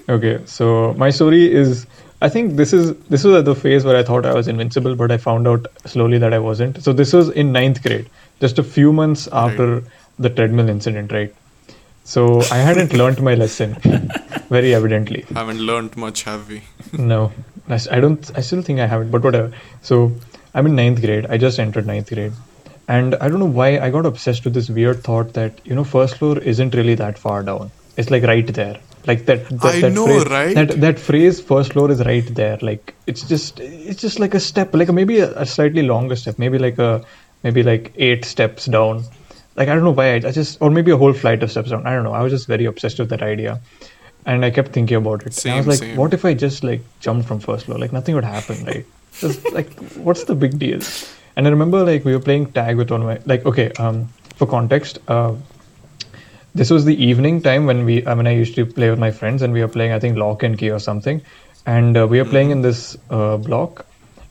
[0.09, 1.87] Okay, so my story is.
[2.27, 4.95] I think this is this was at the phase where I thought I was invincible,
[4.95, 6.83] but I found out slowly that I wasn't.
[6.83, 8.09] So this was in ninth grade,
[8.41, 9.83] just a few months after
[10.21, 11.35] the treadmill incident, right?
[12.05, 13.75] So I hadn't learned my lesson,
[14.49, 15.25] very evidently.
[15.35, 16.63] Haven't learned much, have we?
[16.99, 17.33] No,
[17.69, 18.31] I don't.
[18.37, 19.51] I still think I haven't, but whatever.
[19.91, 20.13] So
[20.55, 21.27] I'm in ninth grade.
[21.29, 22.33] I just entered ninth grade,
[22.87, 25.85] and I don't know why I got obsessed with this weird thought that you know
[25.99, 27.71] first floor isn't really that far down.
[27.97, 28.77] It's like right there.
[29.07, 29.49] Like that.
[29.49, 30.55] that I that know, phrase, right?
[30.55, 32.59] That that phrase first floor is right there.
[32.61, 36.39] Like it's just it's just like a step, like maybe a, a slightly longer step,
[36.39, 37.05] maybe like a
[37.43, 39.05] maybe like eight steps down.
[39.57, 41.71] Like I don't know why I, I just or maybe a whole flight of steps
[41.71, 41.87] down.
[41.87, 42.13] I don't know.
[42.13, 43.61] I was just very obsessed with that idea.
[44.25, 45.45] And I kept thinking about it.
[45.45, 45.97] and I was like, same.
[45.97, 47.79] what if I just like jumped from first floor?
[47.79, 48.87] Like nothing would happen, right?
[49.19, 50.81] Just like what's the big deal?
[51.35, 54.09] And I remember like we were playing tag with one of my like okay, um
[54.37, 55.35] for context, uh
[56.55, 59.11] this was the evening time when we I mean I used to play with my
[59.11, 61.23] friends and we were playing I think lock and key or something.
[61.65, 63.87] And uh, we were playing in this uh, block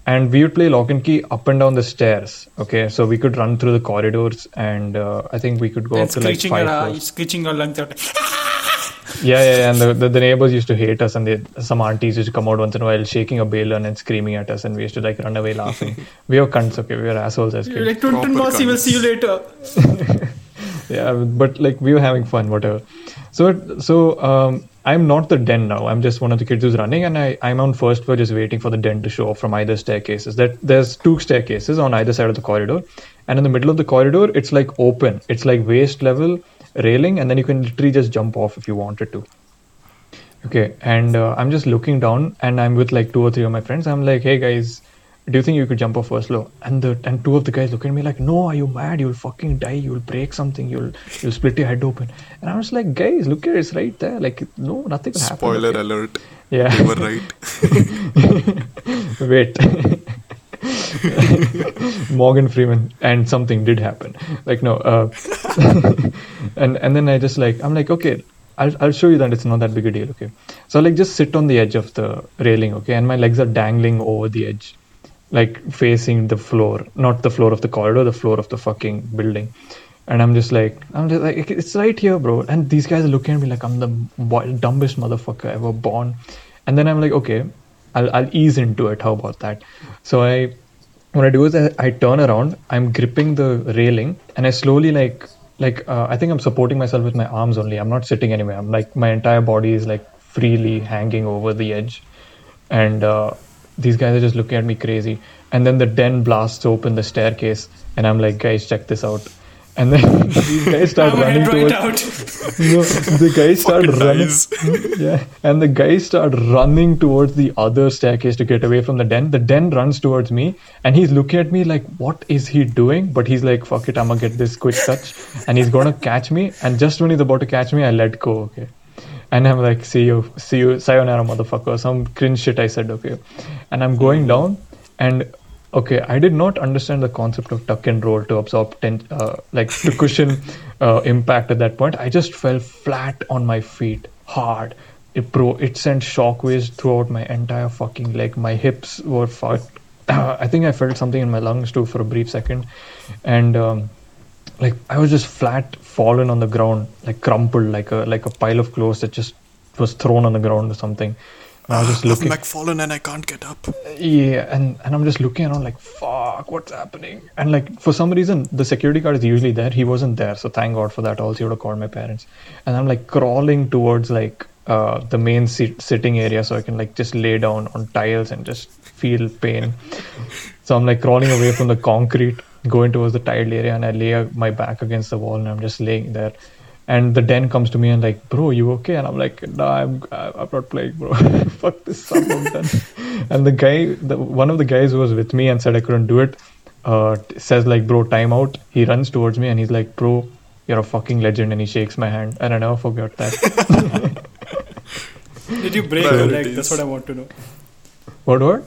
[0.06, 2.48] and we would play lock and key up and down the stairs.
[2.60, 5.98] Okay, so we could run through the corridors and uh, I think we could go
[5.98, 7.98] and up to like five your, uh, screeching your lungs out.
[9.24, 11.82] Yeah, yeah, yeah, and the, the, the neighbors used to hate us, and they, some
[11.82, 14.50] aunties used to come out once in a while shaking a balloon and screaming at
[14.50, 15.96] us, and we used to like run away laughing.
[16.28, 18.04] we were cunts, okay, we were assholes as You're kids.
[18.04, 20.32] like, Tuntun Proper Mossy, we'll see you later.
[20.92, 22.82] yeah, but like we were having fun, whatever.
[23.32, 25.88] So, so um, I'm not the den now.
[25.88, 28.34] I'm just one of the kids who's running, and I I'm on first floor just
[28.34, 30.36] waiting for the den to show up from either staircases.
[30.36, 32.82] That there's two staircases on either side of the corridor,
[33.28, 35.22] and in the middle of the corridor, it's like open.
[35.30, 36.40] It's like waist level
[36.76, 39.24] railing, and then you can literally just jump off if you wanted to.
[40.46, 43.52] Okay, and uh, I'm just looking down, and I'm with like two or three of
[43.52, 43.88] my friends.
[43.88, 44.82] I'm like, hey guys,
[45.30, 46.50] do you think you could jump off first floor?
[46.64, 49.00] And the and two of the guys look at me like, no, are you mad?
[49.00, 49.72] You'll fucking die.
[49.72, 50.70] You'll break something.
[50.70, 50.92] You'll
[51.22, 52.10] you'll split your head open.
[52.42, 53.60] And I was like, guys, look at it.
[53.60, 54.20] It's right there.
[54.20, 55.38] Like, no, nothing will happen.
[55.38, 56.18] Spoiler alert.
[56.50, 56.76] Yeah.
[56.76, 57.22] They were right.
[59.22, 59.58] Wait.
[62.12, 64.16] Morgan Freeman and something did happen.
[64.46, 65.10] Like no, uh,
[66.56, 68.24] and and then I just like I'm like okay,
[68.58, 70.10] I'll I'll show you that it's not that big a deal.
[70.12, 70.30] Okay,
[70.68, 72.74] so I like just sit on the edge of the railing.
[72.76, 74.76] Okay, and my legs are dangling over the edge,
[75.32, 79.02] like facing the floor, not the floor of the corridor, the floor of the fucking
[79.16, 79.54] building.
[80.08, 82.42] And I'm just like, I'm just like, it's right here, bro.
[82.42, 86.16] And these guys are looking at me like I'm the dumbest motherfucker ever born.
[86.68, 87.46] And then I'm like, okay,
[87.96, 89.02] I'll, I'll ease into it.
[89.02, 89.64] How about that?
[90.04, 90.54] So I,
[91.14, 92.58] what I do is I, I turn around.
[92.70, 95.28] I'm gripping the railing, and I slowly like,
[95.60, 97.78] like uh, I think I'm supporting myself with my arms only.
[97.78, 98.58] I'm not sitting anywhere.
[98.58, 102.02] I'm like my entire body is like freely hanging over the edge,
[102.70, 103.34] and uh,
[103.82, 105.20] these guys are just looking at me crazy.
[105.52, 107.68] And then the den blasts open the staircase,
[107.98, 109.28] and I'm like, guys, check this out.
[109.78, 111.74] And then these guys start running towards.
[111.74, 112.18] out.
[112.60, 114.28] No, the guys start running.
[114.28, 114.48] dies.
[115.00, 119.04] Yeah, and the guys start running towards the other staircase to get away from the
[119.06, 119.32] den.
[119.32, 123.08] The den runs towards me, and he's looking at me like, "What is he doing?"
[123.14, 125.14] But he's like, "Fuck it, I'm gonna get this quick touch,"
[125.48, 126.52] and he's gonna catch me.
[126.62, 128.36] And just when he's about to catch me, I let go.
[128.50, 128.68] Okay,
[129.32, 132.92] and I'm like, "See you, see you, sayonara, motherfucker." Some cringe shit I said.
[132.92, 133.18] Okay,
[133.72, 134.58] and I'm going down,
[135.00, 135.34] and
[135.74, 139.38] okay, I did not understand the concept of tuck and roll to absorb ten, uh,
[139.54, 140.38] like to cushion
[140.82, 141.98] uh, impact at that point.
[141.98, 144.76] I just fell flat on my feet, hard.
[145.14, 148.38] It bro, it sent shockwaves throughout my entire fucking leg.
[148.38, 149.80] My hips were fucked.
[150.08, 152.68] I think I felt something in my lungs too for a brief second,
[153.24, 153.90] and um,
[154.62, 158.30] like I was just flat, fallen on the ground, like crumpled, like a like a
[158.30, 159.34] pile of clothes that just
[159.78, 161.16] was thrown on the ground or something.
[161.68, 162.30] And I was just I've looking.
[162.30, 163.68] like fallen and I can't get up.
[163.98, 167.22] Yeah, and, and I'm just looking around like, fuck, what's happening?
[167.38, 169.70] And like, for some reason, the security guard is usually there.
[169.70, 171.20] He wasn't there, so thank God for that.
[171.20, 172.26] Also, he would have called my parents.
[172.66, 176.78] And I'm like crawling towards like uh, the main seat, sitting area so I can
[176.78, 179.74] like just lay down on tiles and just feel pain.
[180.64, 183.92] so I'm like crawling away from the concrete, going towards the tiled area, and I
[183.92, 186.34] lay my back against the wall and I'm just laying there.
[186.88, 188.96] And the den comes to me and like, bro, you okay?
[188.96, 191.14] And I'm like, nah, I'm I'm not playing, bro.
[191.62, 192.66] Fuck this, done.
[193.30, 195.82] And the guy, the one of the guys who was with me and said I
[195.82, 196.38] couldn't do it,
[196.84, 198.58] uh, says like, bro, time out.
[198.72, 200.28] He runs towards me and he's like, bro,
[200.68, 201.52] you're a fucking legend.
[201.52, 204.28] And he shakes my hand, and I never forgot that.
[205.48, 206.56] Did you break your leg?
[206.56, 207.28] That's what I want to know.
[208.26, 208.42] what?
[208.42, 208.64] What?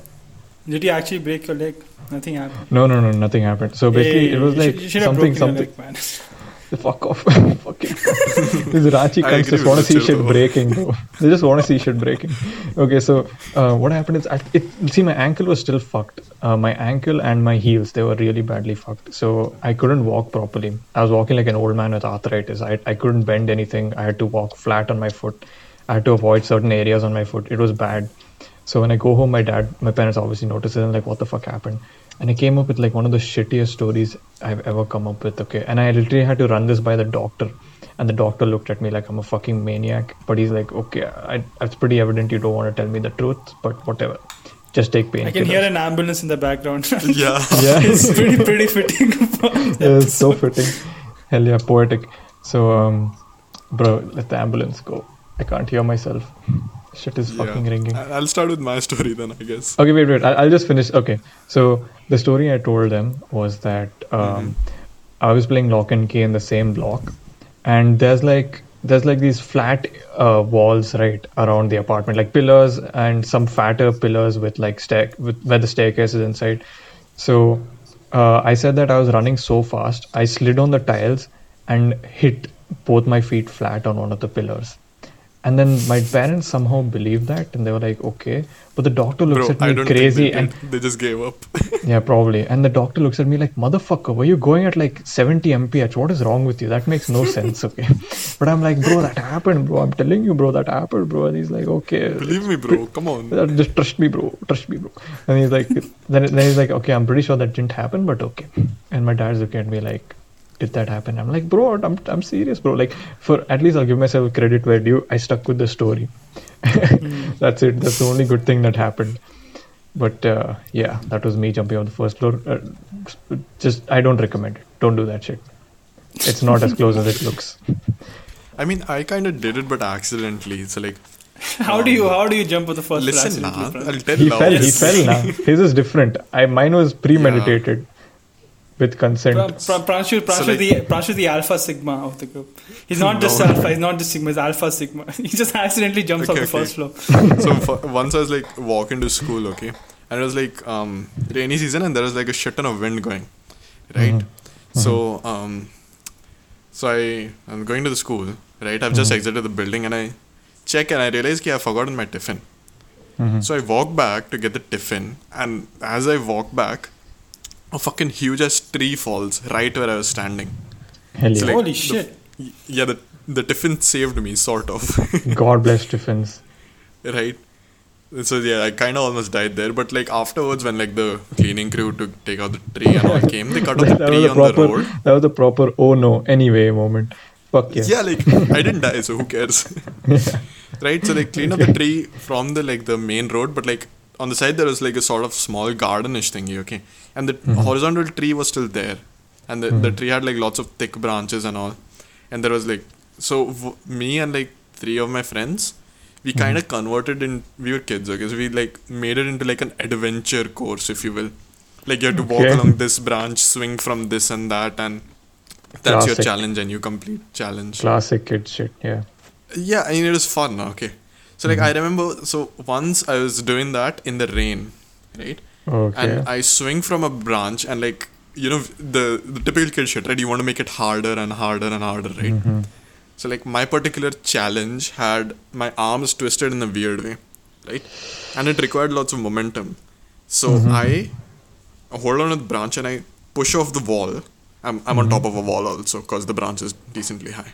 [0.69, 1.75] Did you actually break your leg?
[2.11, 2.71] Nothing happened.
[2.73, 3.77] No, no, no, nothing happened.
[3.77, 5.57] So basically, Hey, it was you like should, you should something, broken something.
[5.57, 5.95] your leg, man.
[6.75, 7.19] Fuck off.
[7.65, 7.91] Fucking.
[8.73, 10.27] These Ranchi I cunts just want to see shit though.
[10.27, 10.93] breaking, bro.
[11.21, 12.31] They just want to see shit breaking.
[12.77, 16.21] Okay, so uh, what happened is, I, it, see, my ankle was still fucked.
[16.43, 19.15] Uh, my ankle and my heels, they were really badly fucked.
[19.15, 20.77] So I couldn't walk properly.
[20.97, 22.61] I was walking like an old man with arthritis.
[22.61, 23.95] I, I couldn't bend anything.
[23.95, 25.45] I had to walk flat on my foot.
[25.89, 27.49] I had to avoid certain areas on my foot.
[27.53, 28.09] It was bad.
[28.65, 31.19] So when I go home, my dad, my parents obviously notice it and like, what
[31.19, 31.79] the fuck happened?
[32.21, 35.25] And I came up with like one of the shittiest stories I've ever come up
[35.25, 35.41] with.
[35.41, 37.51] Okay, and I literally had to run this by the doctor,
[37.99, 40.15] and the doctor looked at me like I'm a fucking maniac.
[40.27, 43.11] But he's like, okay, I, it's pretty evident you don't want to tell me the
[43.11, 44.19] truth, but whatever,
[44.73, 45.27] just take pain.
[45.27, 46.87] I can hear an ambulance in the background.
[47.03, 47.39] Yeah.
[47.63, 49.11] Yeah, it's pretty pretty fitting.
[49.11, 50.67] yeah, it's so fitting.
[51.31, 52.09] Hell yeah, poetic.
[52.43, 53.17] So, um,
[53.73, 55.05] bro, let the ambulance go.
[55.41, 56.31] I can't hear myself.
[56.95, 57.97] Shit is fucking ringing.
[57.97, 59.79] I'll start with my story then, I guess.
[59.79, 60.23] Okay, wait, wait.
[60.23, 60.93] I'll, just finish.
[60.93, 61.19] Okay,
[61.49, 64.55] so the story I told them was that um,
[65.21, 67.13] I was playing Lock and Key in the same block,
[67.65, 69.87] and there's like there's like these flat
[70.17, 75.11] uh, walls right around the apartment, like pillars and some fatter pillars with like stair
[75.19, 76.65] with where the staircase is inside.
[77.17, 77.61] So
[78.13, 81.29] uh, I said that I was running so fast, I slid on the tiles
[81.67, 82.49] and hit
[82.85, 84.77] both my feet flat on one of the pillars
[85.47, 88.45] And then my parents somehow believed that, and they were like, "Okay."
[88.77, 90.71] But the doctor looks Bro, at me crazy, and they, did.
[90.73, 91.37] they just gave up.
[91.91, 92.41] yeah, probably.
[92.55, 95.97] And the doctor looks at me like, "Motherfucker, were you going at like 70 mph?
[95.97, 96.71] What is wrong with you?
[96.71, 97.87] That makes no sense." Okay,
[98.39, 99.83] but I'm like, "Bro, that happened, bro.
[99.83, 102.87] I'm telling you, bro, that happened, bro." And he's like, "Okay." Believe me, bro.
[102.87, 103.33] Come on.
[103.33, 104.37] Uh, Just trust me, bro.
[104.49, 104.91] Trust me, bro.
[105.29, 108.23] And he's like, then, then he's like, okay, I'm pretty sure that didn't happen, but
[108.23, 108.47] okay.
[108.91, 110.15] And my dad's looking at me like,
[110.65, 111.19] did that happen?
[111.19, 112.75] I'm like, bro, I'm, I'm serious, bro.
[112.83, 112.93] Like,
[113.29, 115.07] for at least I'll give myself credit where due.
[115.11, 116.09] I stuck with the story.
[117.45, 117.81] That's it.
[117.81, 119.19] That's the only good thing that happened.
[119.97, 122.41] But uh, yeah, that was me jumping off the first floor.
[122.47, 122.59] Uh,
[123.59, 124.67] just, I don't recommend it.
[124.81, 125.41] Don't do that shit.
[126.15, 127.59] It's not as close as it looks.
[128.59, 130.65] I mean, I kind of did it, but accidentally.
[130.65, 130.97] So like,
[131.59, 134.17] How do you how do you jump with the first listen, floor nah, I'll tell
[134.17, 134.39] He now.
[134.39, 134.53] fell.
[134.53, 135.05] He fell.
[135.07, 136.17] Now his is different.
[136.33, 137.87] I mine was premeditated,
[138.79, 139.37] with consent.
[139.37, 142.59] Pra- Pra- Pranchu, Pranchu, like- the Pranchu, the alpha sigma of the group.
[142.89, 143.47] He's not just No.
[143.47, 143.69] alpha.
[143.69, 144.31] He's not just sigma.
[144.31, 145.05] He's alpha sigma.
[145.17, 146.65] He just accidentally jumps Okay, off the okay.
[146.65, 147.41] first floor.
[147.41, 149.69] so for, once I was like walking to school, okay,
[150.11, 152.81] and it was like um, rainy season, and there was like a shit ton of
[152.81, 153.27] wind going,
[153.95, 154.23] right?
[154.73, 155.69] So um,
[156.73, 158.27] so I I'm going to the school,
[158.61, 158.83] right?
[158.83, 160.13] I've just exited the building, and I
[160.65, 162.41] check, and I realize that I've forgotten my tiffin.
[163.41, 166.89] So I walk back to get the tiffin, and as I walk back,
[167.75, 170.51] a fucking huge ass tree falls right where I was standing.
[171.23, 171.39] Hell yeah.
[171.41, 172.19] So, like, Holy the- shit.
[172.79, 172.99] Yeah, the
[173.39, 174.83] the tiffin saved me, sort of.
[175.43, 176.41] God bless Tiffins.
[177.19, 177.39] right
[178.29, 181.07] so yeah i kind of almost died there but like afterwards when like the
[181.39, 184.07] cleaning crew to take out the tree and all came they cut off That, the
[184.11, 184.75] tree was a on the proper.
[184.77, 185.67] road That was a proper.
[185.87, 186.11] Oh no.
[186.35, 187.15] Anyway, moment.
[187.55, 187.83] Fuck yeah.
[187.93, 188.23] yeah like
[188.59, 189.59] i didn't die so who cares
[190.87, 191.97] right so they cleaned up the tree
[192.29, 193.87] from the like the main road but like
[194.21, 196.81] on the side there was like a sort of small gardenish thingy okay
[197.17, 197.55] and the Mm-hmm.
[197.69, 198.99] horizontal tree was still there
[199.49, 201.75] and the, the tree had like lots of thick branches and all
[202.31, 202.85] and there was like
[203.31, 204.51] so w- me and like
[204.83, 205.75] three of my friends
[206.27, 206.39] we Mm-hmm.
[206.43, 207.33] kind of converted in
[207.65, 211.01] we were kids okay so we like made it into like an adventure course if
[211.07, 211.31] you will
[211.91, 212.53] like you have to walk Okay.
[212.59, 215.03] along this branch swing from this and that and
[215.87, 218.73] that's your challenge and you complete challenge Classic kid shit.
[218.89, 219.03] Yeah.
[219.71, 220.53] yeah, I mean it was fun.
[220.73, 220.91] Okay,
[221.45, 221.79] so like I Mm-hmm.
[221.79, 224.73] remember, so once I was doing that in the rain,
[225.19, 225.41] right?
[225.69, 225.97] Okay.
[226.03, 228.59] And I swing from a branch and like you know
[228.97, 230.19] the the typical kid shit, right?
[230.19, 232.33] You want to make it harder and harder and harder, right?
[232.35, 232.61] Mm-hmm.
[233.17, 237.17] So like my particular challenge had my arms twisted in a weird way,
[237.69, 237.85] right?
[238.37, 239.77] And it required lots of momentum.
[240.27, 240.73] So Mm-hmm.
[240.73, 241.11] I
[242.05, 243.03] hold on to the branch and I
[243.35, 244.23] push off the wall.
[244.65, 245.11] I'm, I'm on Mm-hmm.
[245.11, 247.53] top of a wall also because the branch is decently high,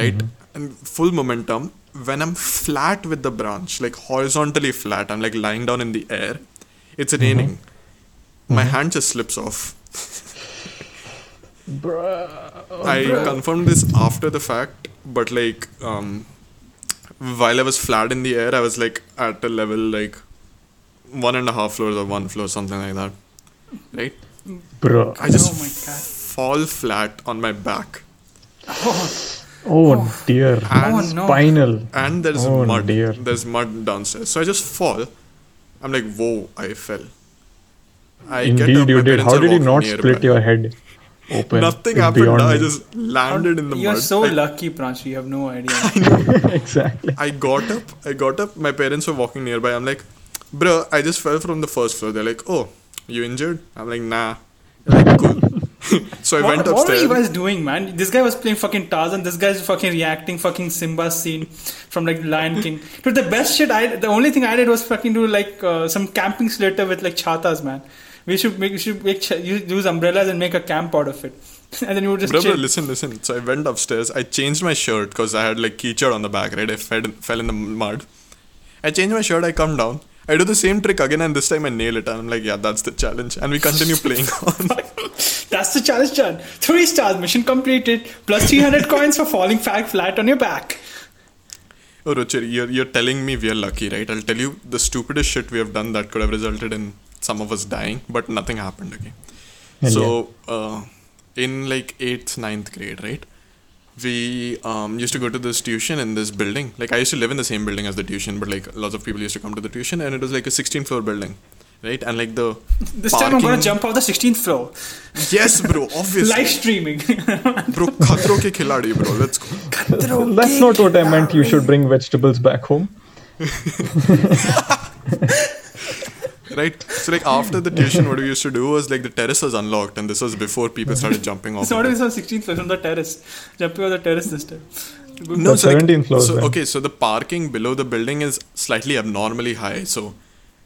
[0.00, 0.20] right?
[0.58, 0.84] Mm-hmm.
[0.96, 1.72] Full momentum.
[2.04, 6.06] When I'm flat with the branch, like horizontally flat, I'm like lying down in the
[6.10, 6.38] air.
[6.96, 7.22] It's Mm-hmm.
[7.22, 7.58] raining.
[8.48, 9.74] My hand just slips off.
[11.70, 12.86] bruh.
[12.86, 16.24] I confirmed this after the fact, but like um,
[17.18, 20.16] while I was flat in the air, I was like at a level like
[21.10, 23.12] one and a half floors or one floor, something like that.
[23.92, 24.14] Right?
[24.80, 25.14] Bro.
[25.20, 26.00] I just Oh my God.
[26.00, 28.02] fall flat on my back,
[28.68, 29.10] Oh
[29.68, 30.22] Oh, oh.
[30.26, 30.58] dear.
[30.62, 31.26] Oh, and no.
[31.26, 31.80] Spinal.
[31.94, 32.86] and there's Oh, mud.
[32.86, 33.12] dear.
[33.12, 35.04] There's mud downstairs, so I just fall.
[35.82, 36.48] I'm like, whoa!
[36.56, 37.04] I fell.
[38.28, 39.20] I get Indeed, up, you did.
[39.20, 39.98] How did you not nearby.
[39.98, 40.74] split your head
[41.30, 41.60] open?
[41.60, 42.28] Nothing happened.
[42.42, 43.78] I just landed in the mud.
[43.78, 45.06] You're so I- lucky, Pranchu.
[45.06, 46.50] You have no idea.
[46.60, 47.14] exactly.
[47.16, 47.82] I got up.
[48.04, 48.56] I got up.
[48.56, 49.72] My parents were walking nearby.
[49.74, 50.04] I'm like,
[50.52, 52.12] bro, I just fell from the first floor.
[52.12, 52.68] They're like, oh,
[53.06, 53.60] you injured?
[53.76, 54.36] I'm like, nah.
[54.84, 55.40] They're like, cool.
[56.22, 56.76] so I what, went upstairs.
[56.76, 57.96] what were you guys doing, man?
[57.96, 59.22] This guy was playing fucking Tarzan.
[59.22, 62.80] This guy's fucking reacting fucking Simba scene from like Lion King.
[63.02, 65.88] Dude, the best shit I the only thing I did was fucking do like uh,
[65.88, 67.82] some camping slater with like chatas, man.
[68.26, 71.08] We should make we should make ch- use, use umbrellas and make a camp out
[71.08, 71.32] of it,
[71.86, 73.22] and then you would just Bro, bro, listen, listen.
[73.22, 74.10] So I went upstairs.
[74.10, 76.70] I changed my shirt because I had like keychain on the back, right?
[76.70, 78.04] I fell, fell in the mud.
[78.84, 79.44] I changed my shirt.
[79.44, 80.00] I come down.
[80.28, 82.06] I do the same trick again, and this time I nail it.
[82.06, 83.38] And I'm like, yeah, that's the challenge.
[83.38, 84.68] And we continue playing on.
[85.48, 86.38] That's the challenge done.
[86.38, 88.06] Three stars, mission completed.
[88.26, 90.78] Plus 300 coins for falling fat flat on your back.
[92.04, 94.08] Oh, Ruchir, you're, you're telling me we are lucky, right?
[94.08, 97.40] I'll tell you the stupidest shit we have done that could have resulted in some
[97.40, 99.12] of us dying, but nothing happened, okay?
[99.80, 100.84] Hell so, uh,
[101.36, 103.24] in like 8th, ninth grade, right?
[104.02, 106.72] We um, used to go to this tuition in this building.
[106.78, 108.94] Like, I used to live in the same building as the tuition, but like lots
[108.94, 111.02] of people used to come to the tuition, and it was like a 16 floor
[111.02, 111.36] building,
[111.82, 112.02] right?
[112.02, 112.56] And like the.
[112.94, 114.72] This time I'm gonna jump off the 16th floor.
[115.30, 116.34] Yes, bro, obviously.
[116.36, 116.98] Live streaming.
[117.78, 119.12] Bro, khatro ke khiladi, bro.
[119.12, 120.32] Let's go.
[120.34, 121.34] That's not what I meant.
[121.34, 122.88] You should bring vegetables back home.
[126.60, 126.82] Right?
[126.82, 129.54] So, like, after the tuition, what we used to do was like the terrace was
[129.62, 131.00] unlocked, and this was before people uh-huh.
[131.04, 131.62] started jumping off.
[131.62, 131.92] it's of not it.
[131.92, 133.12] even on 16th floor, it's on the terrace.
[133.58, 134.62] Jumping on the terrace this time.
[135.20, 138.38] No, That's so like- 17 floors So, okay, so the parking below the building is
[138.54, 139.84] slightly abnormally high.
[139.84, 140.14] So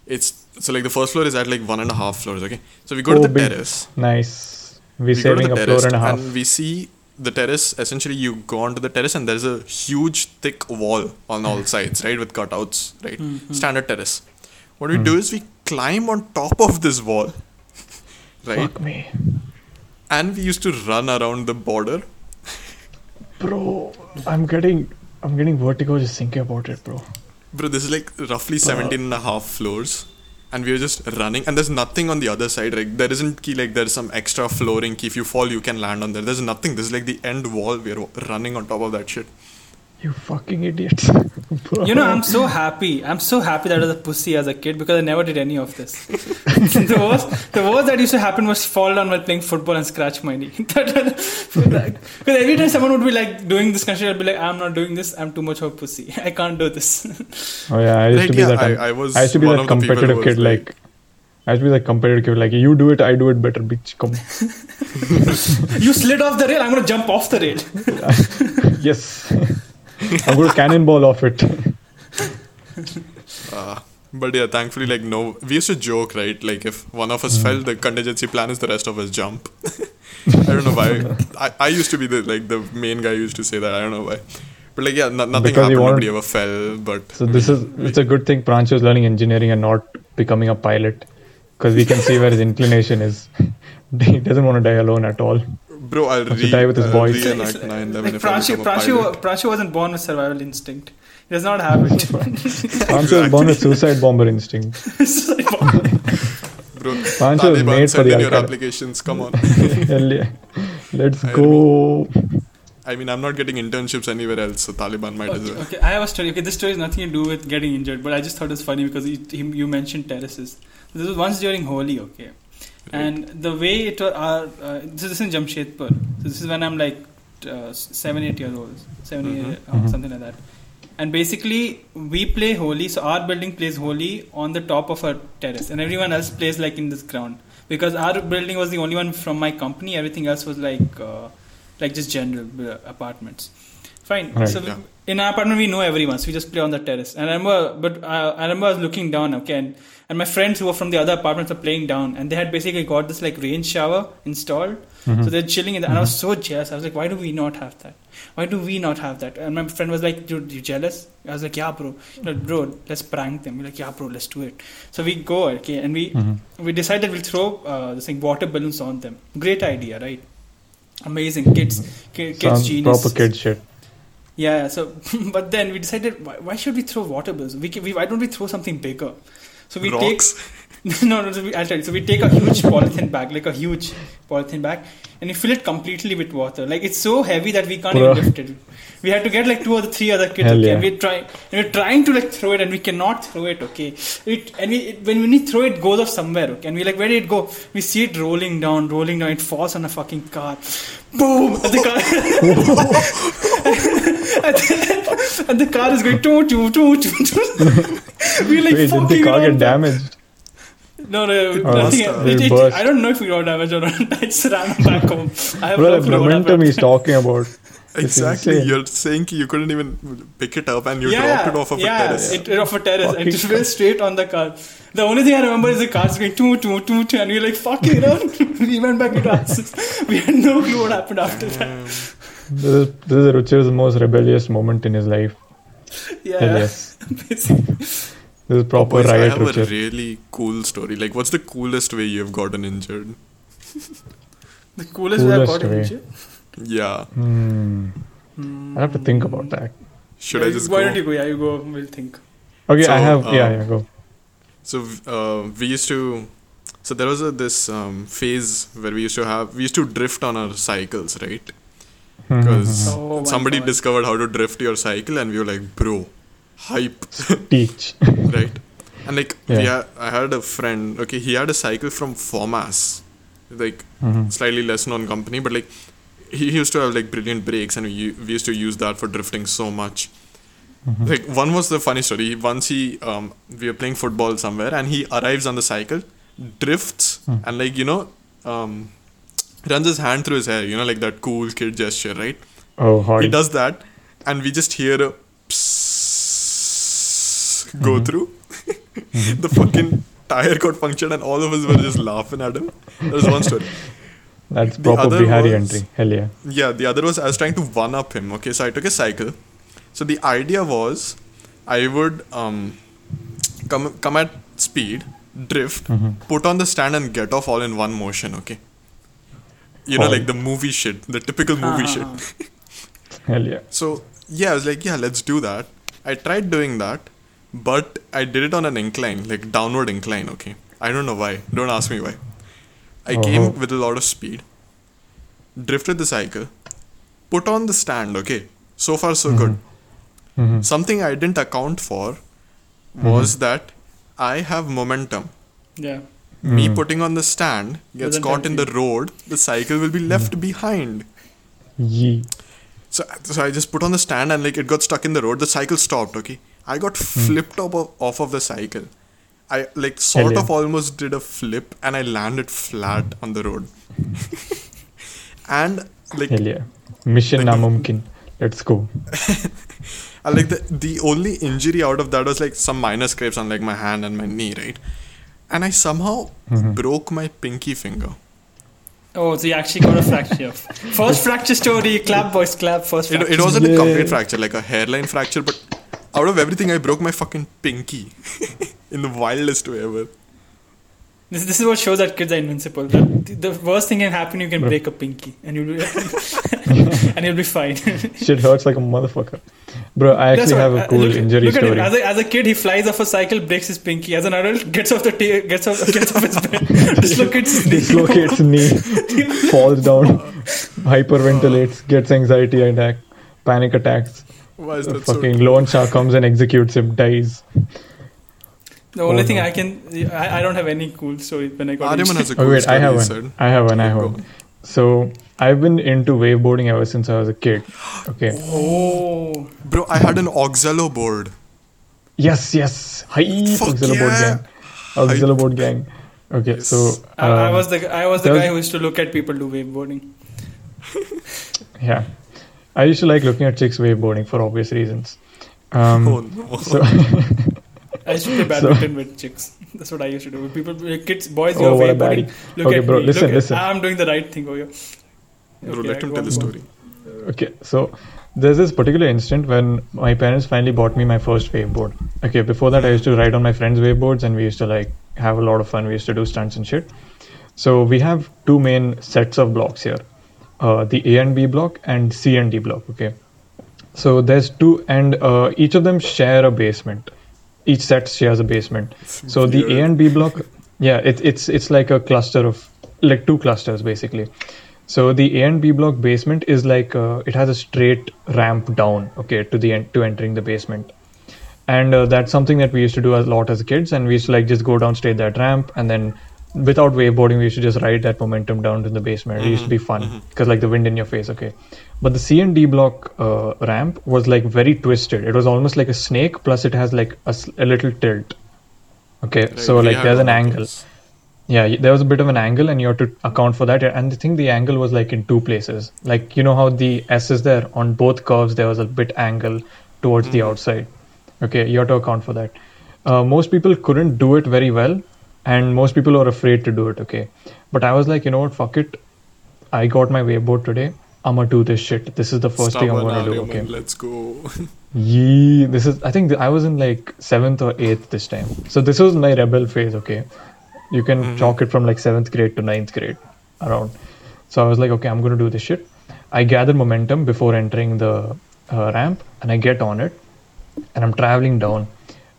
[0.07, 0.29] it's
[0.61, 2.43] so like the first floor is at like one and a half floors.
[2.43, 3.51] Okay, so we go Oh, to the oh, big.
[3.51, 3.89] terrace.
[3.97, 4.81] Nice.
[4.99, 6.19] We're we go to saving the a floor terrace and a half.
[6.19, 6.89] and we see
[7.19, 7.67] the terrace.
[7.79, 11.67] Essentially, you go onto the terrace and there's a huge thick wall on all mm.
[11.75, 13.55] sides, right, with cutouts, right, Mm-hmm.
[13.55, 14.23] standard terrace.
[14.79, 15.05] What we mm.
[15.05, 17.33] do is we climb on top of this wall,
[18.45, 19.09] right, Fuck me.
[20.11, 22.03] and we used to run around the border.
[23.39, 23.93] Bro,
[24.27, 24.91] I'm getting
[25.23, 27.03] I'm getting vertigo just thinking about it, bro.
[27.55, 30.07] Bro, this is like roughly 17 and a half floors.
[30.55, 32.75] And we are just running, and there's nothing on the other side.
[32.75, 34.97] Like there isn't key, like there's some extra flooring.
[34.97, 35.07] Key.
[35.07, 36.21] If you fall, you can land on there.
[36.21, 36.75] There's nothing.
[36.77, 37.79] This is like the end wall.
[37.79, 39.27] We are running on top of that shit.
[40.03, 41.09] You fucking idiots.
[41.11, 41.85] bro.
[41.89, 43.05] You know, I'm so happy.
[43.05, 45.39] I'm so happy that I was a pussy as a kid because I never did
[45.39, 46.07] any of this.
[46.07, 49.87] the worst, the worst that used to happen was fall down while playing football and
[49.87, 50.51] scratch my knee.
[50.57, 54.39] because every time someone would be like doing this kind of shit, I'd be like,
[54.39, 55.15] I'm not doing this.
[55.19, 56.13] I'm too much of a pussy.
[56.17, 57.07] I can't do this.
[57.71, 58.59] Oh yeah, I used Like, to be yeah, that.
[58.81, 60.39] I- I was used to be that of the competitive was kid.
[60.39, 60.77] like- Like,
[61.47, 62.39] I used to be that competitive kid.
[62.39, 63.97] Like, you do it, I do it better, bitch.
[63.99, 64.13] Come.
[65.81, 66.63] you slid off the rail.
[66.63, 67.59] I'm gonna jump off the rail.
[68.81, 69.33] yes.
[70.27, 71.43] I'm going to cannonball off it.
[73.53, 73.81] Uh,
[74.13, 76.43] but yeah, thankfully, like no, we used to joke, right?
[76.43, 77.43] Like if one of us Hmm.
[77.43, 79.49] fell, the contingency plan is the rest of us jump.
[80.29, 81.17] I don't know why.
[81.39, 83.75] I, I used to be the like the main guy used to say that.
[83.75, 84.19] I don't know why.
[84.75, 85.81] But like yeah, no, nothing Because happened.
[85.87, 86.77] Nobody ever fell.
[86.79, 89.87] But So this is it's a good thing Pranchu is learning engineering and not
[90.17, 91.05] becoming a pilot,
[91.59, 93.29] because we can see where his inclination is.
[94.01, 95.41] he doesn't want to die alone at all.
[95.93, 97.25] Bro, I'll re- die with his I'll boys.
[97.25, 98.93] reenact 9/11 like if I Prachi, Prachi.
[99.25, 100.93] Prachi wasn't born with survival instinct.
[101.29, 102.01] He does not have it.
[102.93, 104.79] Pranchu is born with suicide bomber instinct.
[106.83, 109.03] Bro, Pancho is Taliban, made for the in your applications.
[109.03, 109.33] Come on.
[109.93, 110.31] Hell yeah.
[110.93, 112.09] Let's I go.
[112.85, 115.61] I mean, I'm not getting internships anywhere else, so Taliban might as well.
[115.63, 116.31] okay, I have a story.
[116.31, 118.57] Okay, this story has nothing to do with getting injured, but I just thought it
[118.59, 120.57] was funny because you, you you mentioned terraces.
[120.95, 122.31] This was once during Holi, okay,
[122.93, 125.89] and the way it was, uh, uh, this is in Jamshedpur.
[125.89, 126.99] So this is when I'm like
[127.47, 129.53] uh, seven, eight years old, 7 Mhm.
[129.53, 129.91] eight, uh, Mhm.
[129.91, 130.35] something like that.
[130.99, 132.87] And basically, we play Holi.
[132.89, 136.59] So our building plays Holi on the top of a terrace, and everyone else plays
[136.65, 139.97] like in this ground because our building was the only one from my company.
[139.97, 141.29] Everything else was like uh,
[141.81, 143.51] like just general uh, apartments.
[144.05, 144.33] Fine.
[144.35, 144.49] Right.
[144.49, 144.77] so Yeah.
[145.07, 147.15] in our apartment we know everyone, so we just play on the terrace.
[147.17, 149.75] And I remember, but uh, I remember I was looking down, okay, and,
[150.13, 152.51] and my friends who were from the other apartments were playing down, and they had
[152.55, 154.01] basically got this like rain shower
[154.31, 154.77] installed.
[155.11, 155.25] Mhm.
[155.27, 156.73] So they're chilling in there, and I was so jealous.
[156.73, 157.95] I was like, why do we not have that?
[158.41, 159.39] Why do we not have that?
[159.47, 160.99] And my friend was like, dude, you jealous?
[161.29, 161.95] I was like, yeah, bro.
[162.29, 162.61] Like, bro,
[162.93, 163.57] let's prank them.
[163.59, 164.63] We're like, yeah, bro, let's do it.
[164.99, 166.37] So we go, okay, and we Mhm.
[166.69, 169.19] we decided we'll throw uh, this thing water balloons on them.
[169.49, 170.23] Great idea, right?
[171.05, 171.81] Amazing, kids,
[172.13, 173.01] ki- kids, Sounds genius.
[173.03, 173.61] proper kid shit.
[174.37, 174.85] Yeah, so
[175.37, 177.57] but then we decided why, why should we throw water balloons?
[177.57, 179.13] We, can, we why don't we throw something bigger?
[179.73, 180.35] So we Rocks.
[180.35, 181.33] take no no.
[181.33, 181.85] So we, I'll tell you.
[181.85, 183.93] So we take a huge polythene bag, like a huge
[184.29, 184.81] polythene bag,
[185.21, 186.67] and we fill it completely with water.
[186.67, 188.11] Like it's so heavy that we can't Bro.
[188.11, 188.51] even lift it.
[189.03, 190.75] We had to get like two or three other kids, Hell okay, yeah.
[190.75, 193.63] and we try and we're trying to like throw it, and we cannot throw it,
[193.63, 193.95] okay.
[194.27, 196.69] It and we it, when we throw it, goes off somewhere, okay.
[196.69, 197.49] And we like where did it go?
[197.73, 199.31] We see it rolling down, rolling down.
[199.31, 200.59] It falls on a fucking car.
[201.15, 201.55] Boom!
[201.55, 203.43] The car.
[203.65, 207.27] and, the, and the car is going toot toot toot toot.
[207.27, 208.49] toot.
[208.49, 209.53] we like Wait, did fucking the car around.
[209.53, 210.17] get damaged?
[211.09, 211.83] No, no, It oh, nothing.
[211.83, 212.27] must It, have.
[212.27, 212.77] it, It burst.
[212.77, 213.93] I don't know if we got damaged or not.
[214.13, 215.31] I just ran back home.
[215.63, 216.63] I have Bro, no the clue what momentum happened.
[216.65, 217.47] he's talking about.
[217.95, 218.55] It's Exactly.
[218.57, 218.69] insane.
[218.69, 221.81] You're saying you couldn't even pick it up and you yeah, dropped it off of
[221.81, 222.33] yeah, a terrace.
[222.33, 224.57] It, it off a terrace and Fucking it fell straight on the car.
[224.95, 227.39] The only thing I remember is the car's going toot toot toot toot, and we
[227.41, 228.39] were like fucking around.
[228.61, 229.75] we went back into our houses.
[230.09, 232.15] We had no clue what happened after that.
[232.55, 235.35] This is, this is Ruchir's most rebellious moment in his life.
[236.25, 236.97] Yeah, Hell yes.
[238.49, 240.97] This is proper Boys, I riot have a really cool story.
[240.97, 243.15] Like, what's the coolest way you've gotten injured?
[244.77, 245.79] The coolest, way I've Coolest way.
[245.83, 246.05] injured.
[246.65, 247.05] Yeah.
[247.05, 247.91] Hmm.
[248.77, 249.71] I have to think about that.
[250.19, 250.85] Should Yeah, I just Why go?
[250.87, 251.11] don't you go?
[251.13, 251.57] Yeah, you go.
[251.61, 252.19] We'll think.
[252.69, 253.25] Okay, So, I have.
[253.25, 253.87] yeah, um, yeah, go.
[254.63, 256.27] So uh, we used to.
[256.83, 259.85] So there was a, this um, phase where we used to have we used to
[259.87, 261.51] drift on our cycles, right?
[262.39, 263.67] Because Oh somebody God.
[263.67, 266.07] discovered how to drift your cycle, and we were like, bro,
[266.69, 267.07] hype,
[267.51, 267.95] Teach.
[268.37, 268.53] right?
[269.07, 269.77] And like we Yeah.
[269.77, 271.01] had, I had a friend.
[271.07, 273.03] Okay, he had a cycle from Formas,
[273.51, 274.33] like Mhm.
[274.39, 275.69] slightly less known company, but like
[276.41, 279.09] he used to have like brilliant brakes, and we we used to use that for
[279.17, 280.09] drifting so much.
[280.91, 281.09] Mhm.
[281.13, 282.29] Like one was the funny story.
[282.49, 282.81] Once he
[283.13, 286.03] um we were playing football somewhere, and he arrives on the cycle,
[286.67, 287.39] drifts, Hmm.
[287.45, 288.01] and like you know
[288.55, 288.73] um
[289.71, 290.65] runs his hand through his hair.
[290.65, 292.37] You know, like that cool kid gesture, right?
[292.79, 293.83] Oh, He does that,
[294.27, 295.13] and we just hear a
[295.49, 296.23] psss
[297.83, 298.05] go Mm-hmm.
[298.05, 298.31] through.
[299.45, 302.71] the fucking tire got punctured, and all of us were just laughing at him.
[303.01, 303.65] That was one story.
[304.51, 305.89] That's The proper Bihari was- entry.
[305.97, 306.29] Hell yeah.
[306.45, 308.33] Yeah, the other was I was trying to one up him.
[308.39, 309.33] Okay, so I took a cycle.
[309.93, 311.17] So the idea was
[311.67, 312.77] I would um
[313.69, 315.05] come come at speed,
[315.55, 316.13] drift, Mm-hmm.
[316.33, 318.35] put on the stand and get off all in one motion.
[318.43, 318.59] Okay.
[319.87, 322.51] You know, like the movie shit, the typical movie Ah, shit.
[323.27, 323.61] Hell yeah.
[323.71, 325.67] So yeah, I was like, yeah, let's do that.
[326.05, 327.11] I tried doing that,
[327.53, 330.29] but I did it on an incline, like downward incline.
[330.37, 331.41] Okay, I don't know why.
[331.53, 332.15] Don't ask me why.
[333.07, 333.51] I came Oh.
[333.51, 334.43] with a lot of speed,
[335.71, 336.49] drifted the cycle,
[337.31, 338.17] put on the stand.
[338.23, 338.41] Okay,
[338.77, 339.59] so far so good.
[340.39, 340.65] Mhm.
[340.65, 342.17] Something I didn't account for
[343.11, 343.73] was that
[344.19, 345.29] I have momentum.
[345.77, 346.01] Yeah.
[346.43, 346.75] Me Mm.
[346.75, 349.11] putting on the stand gets Doesn't caught help in the road.
[349.29, 351.05] The cycle will be left behind.
[351.79, 352.25] Yee.
[352.91, 355.23] So, so I just put on the stand and like it got stuck in the
[355.23, 355.39] road.
[355.39, 356.17] The cycle stopped.
[356.17, 357.27] Okay, I got Hmm.
[357.27, 358.89] flipped off of, off of the cycle.
[359.51, 360.41] I like sort Hell yeah.
[360.41, 363.69] of almost did a flip and I landed flat on the road.
[365.49, 366.63] and like Hell yeah.
[367.05, 368.03] Mission Namumkin.
[368.41, 368.89] Let's go.
[370.25, 373.49] I like the the only injury out of that was like some minor scrapes on
[373.49, 374.79] like my hand and my knee, right?
[375.53, 376.73] And I somehow Mm-hmm.
[376.75, 378.11] broke my pinky finger.
[379.15, 380.53] Oh, so you actually got a fracture.
[380.53, 381.99] First fracture story.
[382.01, 382.85] Clap, boys, clap.
[382.85, 383.33] First fracture.
[383.33, 385.59] it wasn't a complete fracture, like a hairline fracture, but
[386.15, 388.13] out of everything, I broke my fucking pinky
[388.91, 390.09] in the wildest way ever.
[391.33, 392.85] This, this is what shows that kids are invincible.
[392.89, 395.83] That the, the worst thing can happen, you can break a pinky, and you'll be,
[397.17, 397.77] and you'll be fine.
[398.27, 399.41] Shit hurts like a motherfucker.
[399.97, 401.69] Bro, I actually what- have a uh, cool look, injury look at him.
[401.71, 401.81] story.
[401.81, 404.15] As a, as a kid, he flies off a cycle, breaks his pinky.
[404.15, 406.67] As an adult, gets off the ta- gets off gets off his bed,
[407.01, 407.79] dislocates his knee.
[407.79, 410.19] Dislocates knee, falls down,
[410.85, 412.97] hyperventilates, gets anxiety attack,
[413.47, 414.27] panic attacks.
[414.57, 415.15] Why is that so?
[415.15, 417.43] Fucking loan shark comes and executes him, dies.
[418.93, 419.43] The only Oh, thing no.
[419.43, 419.83] I can,
[420.13, 422.17] I, I don't have any cool story when I got Aryaman injured.
[422.19, 423.05] has a Oh wait, story, I have one.
[423.05, 423.33] said.
[423.39, 423.81] I have one.
[423.81, 424.25] I have one.
[424.63, 427.65] So I've been into waveboarding ever since I was a kid.
[428.09, 428.33] Okay.
[428.45, 431.31] Oh, Bro, I had an Oxelo board.
[432.17, 433.05] Yes, yes.
[433.09, 433.25] Hi,
[433.57, 434.39] Fuck Oxelo board gang.
[434.95, 435.87] Oxelo board gang.
[436.31, 436.69] Okay, Yes.
[436.69, 438.79] so I, I um, was the I was the there was- guy who used to
[438.79, 440.13] look at people do waveboarding.
[441.81, 442.05] yeah,
[442.77, 445.19] I used to like looking at chicks waveboarding for obvious reasons.
[445.73, 446.57] Um, Oh no.
[446.59, 446.83] so
[448.13, 449.57] I used to play badminton with chicks.
[449.75, 450.43] That's what I used to do.
[450.43, 452.27] With people, with kids, boys, Oh, you're what a waveboarding.
[452.29, 452.57] baddie.
[452.57, 453.07] Look Okay, at bro, me.
[453.07, 453.57] listen, look at- listen.
[453.59, 454.71] I'm doing the right thing over here.
[455.63, 456.63] Bro, let him go tell the story.
[457.29, 457.93] okay, so
[458.35, 461.93] there's this particular instant when my parents finally bought me my first waveboard.
[462.25, 464.67] Okay, before that I used to ride on my friends' waveboards and we used to
[464.67, 465.87] like have a lot of fun.
[465.87, 466.91] We used to do stunts and shit.
[467.55, 469.99] So we have two main sets of blocks here.
[470.59, 473.15] Uh, the A and B block and C and D block, okay?
[473.95, 477.11] So there's two and uh, each of them share a basement.
[477.65, 478.95] Each set shares a basement.
[479.05, 480.41] So the A and B block,
[480.79, 482.69] yeah, it, it's it's like a cluster of
[483.03, 484.29] like two clusters basically.
[484.87, 488.75] So the A and B block basement is like uh, it has a straight ramp
[488.75, 490.93] down, okay, to the end to entering the basement,
[491.69, 494.15] and uh, that's something that we used to do a lot as kids, and we
[494.15, 496.19] used to like just go down straight that ramp, and then
[496.55, 499.41] without waveboarding, we used to just ride that momentum down to the basement.
[499.47, 501.53] It used to be fun because like the wind in your face, okay.
[502.03, 505.25] But the C and D block uh, ramp was like very twisted.
[505.25, 508.35] It was almost like a snake, plus it has like a little tilt.
[509.25, 510.67] Okay, Right, so like there's an angle.
[511.47, 513.85] Yeah, there was a bit of an angle, and you have to account for that.
[513.85, 515.93] And I think the angle was like in two places.
[516.03, 518.57] Like you know how the S is there on both curves.
[518.57, 519.61] There was a bit angle
[520.03, 520.87] towards the outside.
[521.41, 522.51] Okay, you have to account for that.
[523.07, 525.01] Uh, most people couldn't do it very well,
[525.45, 527.01] and most people are afraid to do it.
[527.01, 527.29] Okay,
[527.71, 528.55] but I was like, you know what?
[528.55, 529.01] Fuck it.
[529.73, 530.93] I got my waveboard today.
[531.25, 532.15] I'm gonna do this shit.
[532.17, 533.43] This is the first thing I'm gonna do.
[533.43, 533.63] Okay.
[533.63, 534.37] Let's go.
[534.95, 536.03] Yee, this is.
[536.03, 538.47] I think th- I was in like seventh or eighth this time.
[538.69, 539.95] So this was my rebel phase.
[539.95, 540.25] Okay,
[540.91, 543.17] you can chalk it from like seventh grade to ninth grade,
[543.61, 543.91] around.
[544.49, 545.87] So I was like, okay, I'm gonna do this shit.
[546.33, 548.37] I gather momentum before entering the
[548.71, 550.19] uh, ramp, and I get on it,
[550.95, 551.87] and I'm traveling down,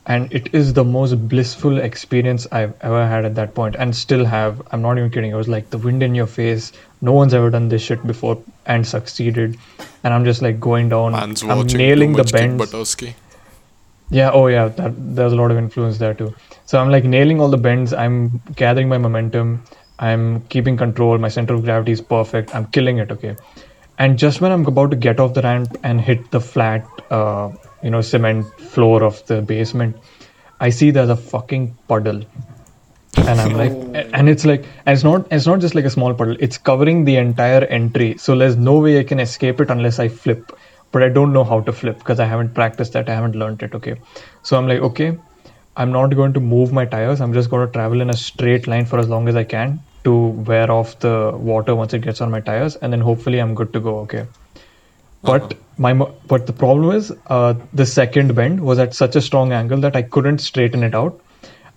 [0.06, 4.26] and it is the most blissful experience I've ever had at that point, and still
[4.26, 4.62] have.
[4.72, 5.32] I'm not even kidding.
[5.32, 6.72] It was like the wind in your face.
[7.02, 9.58] No one's ever done this shit before and succeeded,
[10.04, 11.14] and I'm just like going down.
[11.14, 12.58] Man's I'm nailing the bends.
[14.10, 16.36] Yeah, oh yeah, that there's a lot of influence there too.
[16.66, 19.64] So I'm like nailing all the bends, I'm gathering my momentum,
[20.00, 23.36] I'm keeping control, my center of gravity is perfect, I'm killing it, okay.
[23.98, 27.52] And just when I'm about to get off the ramp and hit the flat uh,
[27.84, 29.98] you know, cement floor of the basement,
[30.60, 32.24] I see there's a fucking puddle.
[33.18, 33.72] And I'm like
[34.14, 37.06] and it's like and it's not it's not just like a small puddle, it's covering
[37.06, 38.18] the entire entry.
[38.18, 40.52] So there's no way I can escape it unless I flip
[40.94, 43.10] but I don't know how to flip because I haven't practiced that.
[43.10, 43.76] I haven't learned it.
[43.76, 43.96] Okay,
[44.44, 45.18] so I'm like, okay,
[45.76, 47.20] I'm not going to move my tires.
[47.20, 49.80] I'm just going to travel in a straight line for as long as I can
[50.04, 50.14] to
[50.52, 53.74] wear off the water once it gets on my tires, and then hopefully I'm good
[53.74, 54.00] to go.
[54.02, 54.28] Okay.
[55.24, 59.52] But my but the problem is uh, the second bend was at such a strong
[59.52, 61.20] angle that I couldn't straighten it out.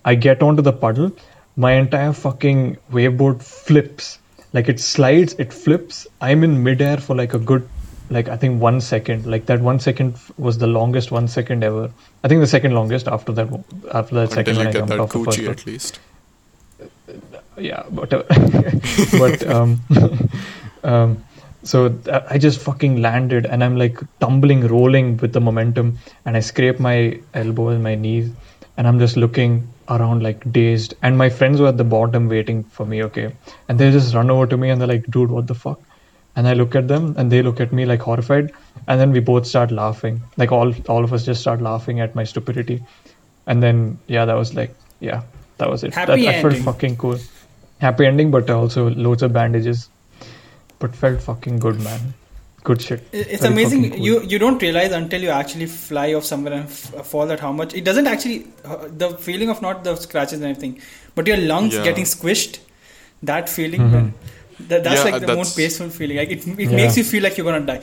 [0.05, 1.13] I get onto the puddle,
[1.57, 4.19] my entire fucking waveboard flips.
[4.53, 6.07] Like it slides, it flips.
[6.21, 7.69] I'm in midair for like a good,
[8.11, 9.27] like I think one second.
[9.27, 11.91] Like that one second was the longest one second ever.
[12.25, 13.49] I think the second longest after that.
[13.93, 15.51] After that second Until when you I jumped off the coochie one.
[15.51, 15.99] at least.
[17.59, 18.25] Yeah, whatever.
[19.19, 19.81] but um,
[20.85, 21.25] um,
[21.67, 26.37] so uh, I just fucking landed, and I'm like tumbling, rolling with the momentum, and
[26.37, 28.31] I scrape my elbow and my knees,
[28.77, 30.95] and I'm just looking around like dazed.
[31.03, 33.03] And my friends were at the bottom waiting for me.
[33.05, 33.35] Okay,
[33.69, 35.81] and they just run over to me and they're like, "Dude, what the fuck?"
[36.37, 38.53] And I look at them, and they look at me like horrified,
[38.87, 40.23] and then we both start laughing.
[40.37, 42.85] Like all all of us just start laughing at my stupidity,
[43.47, 45.23] and then yeah, that was like yeah,
[45.59, 45.95] that was it.
[45.95, 47.19] Happy that, I felt fucking cool.
[47.81, 49.89] Happy ending, but also loads of bandages.
[50.79, 52.15] But felt fucking good, man.
[52.65, 53.03] Good shit.
[53.13, 53.91] It's Very amazing.
[53.91, 53.99] cool.
[54.07, 57.53] You you don't realize until you actually fly off somewhere and f- fall that how
[57.53, 60.81] much it doesn't actually uh, the feeling of not the scratches and everything,
[61.15, 61.85] but your lungs Yeah.
[61.85, 62.59] getting squished.
[63.23, 63.93] That feeling, Mhm.
[63.93, 64.15] man,
[64.73, 66.17] that, that's Yeah, like the that's- most peaceful feeling.
[66.23, 66.77] Like it, it Yeah.
[66.81, 67.81] makes you feel like you're gonna die.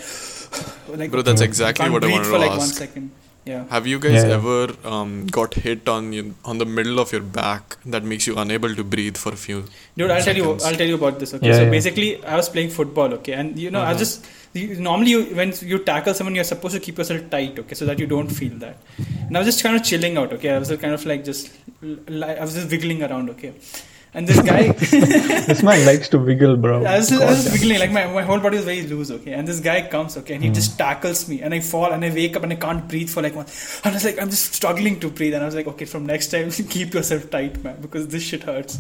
[1.04, 2.76] like Bro, that's exactly what I breathe wanted for to like one ask.
[2.86, 3.10] second.
[3.46, 3.66] Yeah.
[3.70, 4.36] Have you guys Yeah, yeah.
[4.36, 8.38] ever um, got hit on you, on the middle of your back that makes you
[8.38, 9.66] unable to breathe for a few?
[9.98, 10.44] Dude, I'll tell you.
[10.44, 10.64] Seconds.
[10.64, 11.34] I'll tell you about this.
[11.34, 11.70] Okay, Yeah, so yeah.
[11.70, 13.14] basically, I was playing football.
[13.16, 14.28] Okay, and you know, I was Uh-huh.
[14.28, 17.60] just you, normally you, when you tackle someone, you're supposed to keep yourself tight.
[17.60, 18.78] Okay, so that you don't feel that.
[19.28, 20.32] And I was just kind of chilling out.
[20.40, 21.52] Okay, I was kind of like just
[21.84, 23.30] I was just wiggling around.
[23.32, 23.54] Okay,
[24.14, 24.72] and this guy.
[25.48, 26.84] this man likes to wiggle, bro.
[26.86, 29.34] I was, I was wiggling like my, my whole body was very loose, okay.
[29.34, 30.56] And this guy comes, okay, and he Hmm.
[30.56, 33.22] just tackles me, and I fall, and I wake up, and I can't breathe for
[33.22, 33.46] like one.
[33.84, 36.06] And I was like, I'm just struggling to breathe, and I was like, okay, from
[36.06, 38.78] next time, keep yourself tight, man, because this shit hurts.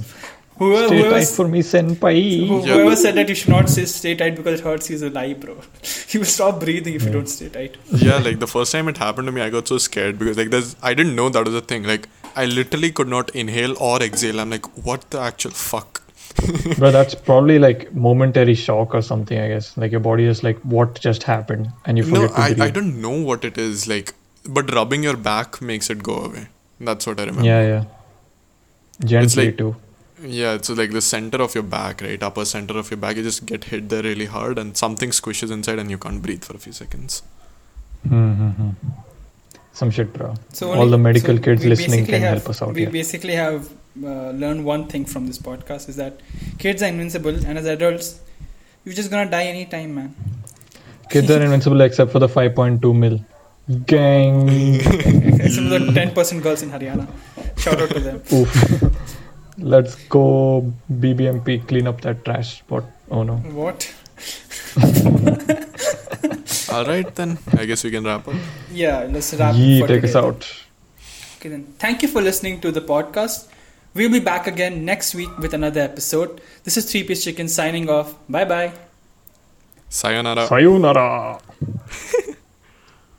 [0.59, 2.47] Whoever, Stay whoever, tight for me, senpai.
[2.47, 5.09] who- Yeah, said that you should not stay, stay tight because it hurts, he's a
[5.09, 5.55] lie, bro.
[6.13, 7.77] You will stop breathing if you don't stay tight.
[7.91, 10.51] yeah, like the first time it happened to me, I got so scared because like
[10.51, 11.83] there's I didn't know that was a thing.
[11.83, 14.39] Like I literally could not inhale or exhale.
[14.39, 16.01] I'm like, what the actual fuck?
[16.77, 19.75] Bro, that's probably like momentary shock or something, I guess.
[19.77, 21.69] Like your body is like, what just happened?
[21.85, 22.61] And you forget to I, breathe.
[22.61, 24.13] I don't know what it is like,
[24.47, 26.47] but rubbing your back makes it go away.
[26.79, 27.47] That's what I remember.
[27.47, 27.83] Yeah, yeah.
[29.05, 29.75] Gently like- too.
[30.25, 32.21] Yeah, so like the center of your back, right?
[32.21, 35.51] Upper center of your back, you just get hit there really hard and something squishes
[35.51, 37.23] inside and you can't breathe for a few seconds.
[38.07, 38.69] Mm-hmm.
[39.73, 40.35] Some shit, bro.
[40.53, 42.89] So All only- the medical so kids listening can have- help us out We here.
[42.91, 43.69] basically have
[44.03, 46.19] uh, learned one thing from this podcast is that
[46.57, 48.19] kids are invincible, and as adults,
[48.85, 50.15] you're just gonna die anytime, man.
[51.09, 53.19] Kids are invincible except for the 5.2 mil.
[53.85, 54.49] Gang.
[54.75, 57.07] Except for the 10% girls in Haryana.
[57.57, 58.21] Shout out to them.
[59.59, 59.63] Oof.
[59.63, 62.83] Let's go BBMP clean up that trash spot.
[63.09, 63.35] Oh no.
[63.37, 63.93] What?
[66.71, 68.35] All right, then I guess we can wrap up.
[68.71, 70.09] Yeah, let's wrap Yee, for take today.
[70.09, 70.65] us out.
[71.37, 71.65] Okay, then.
[71.77, 73.47] Thank you for listening to the podcast.
[73.93, 76.41] We'll be back again next week with another episode.
[76.63, 78.15] This is Three Piece Chicken signing off.
[78.27, 78.73] Bye bye.
[79.89, 80.47] Sayonara.
[80.47, 81.39] Sayonara.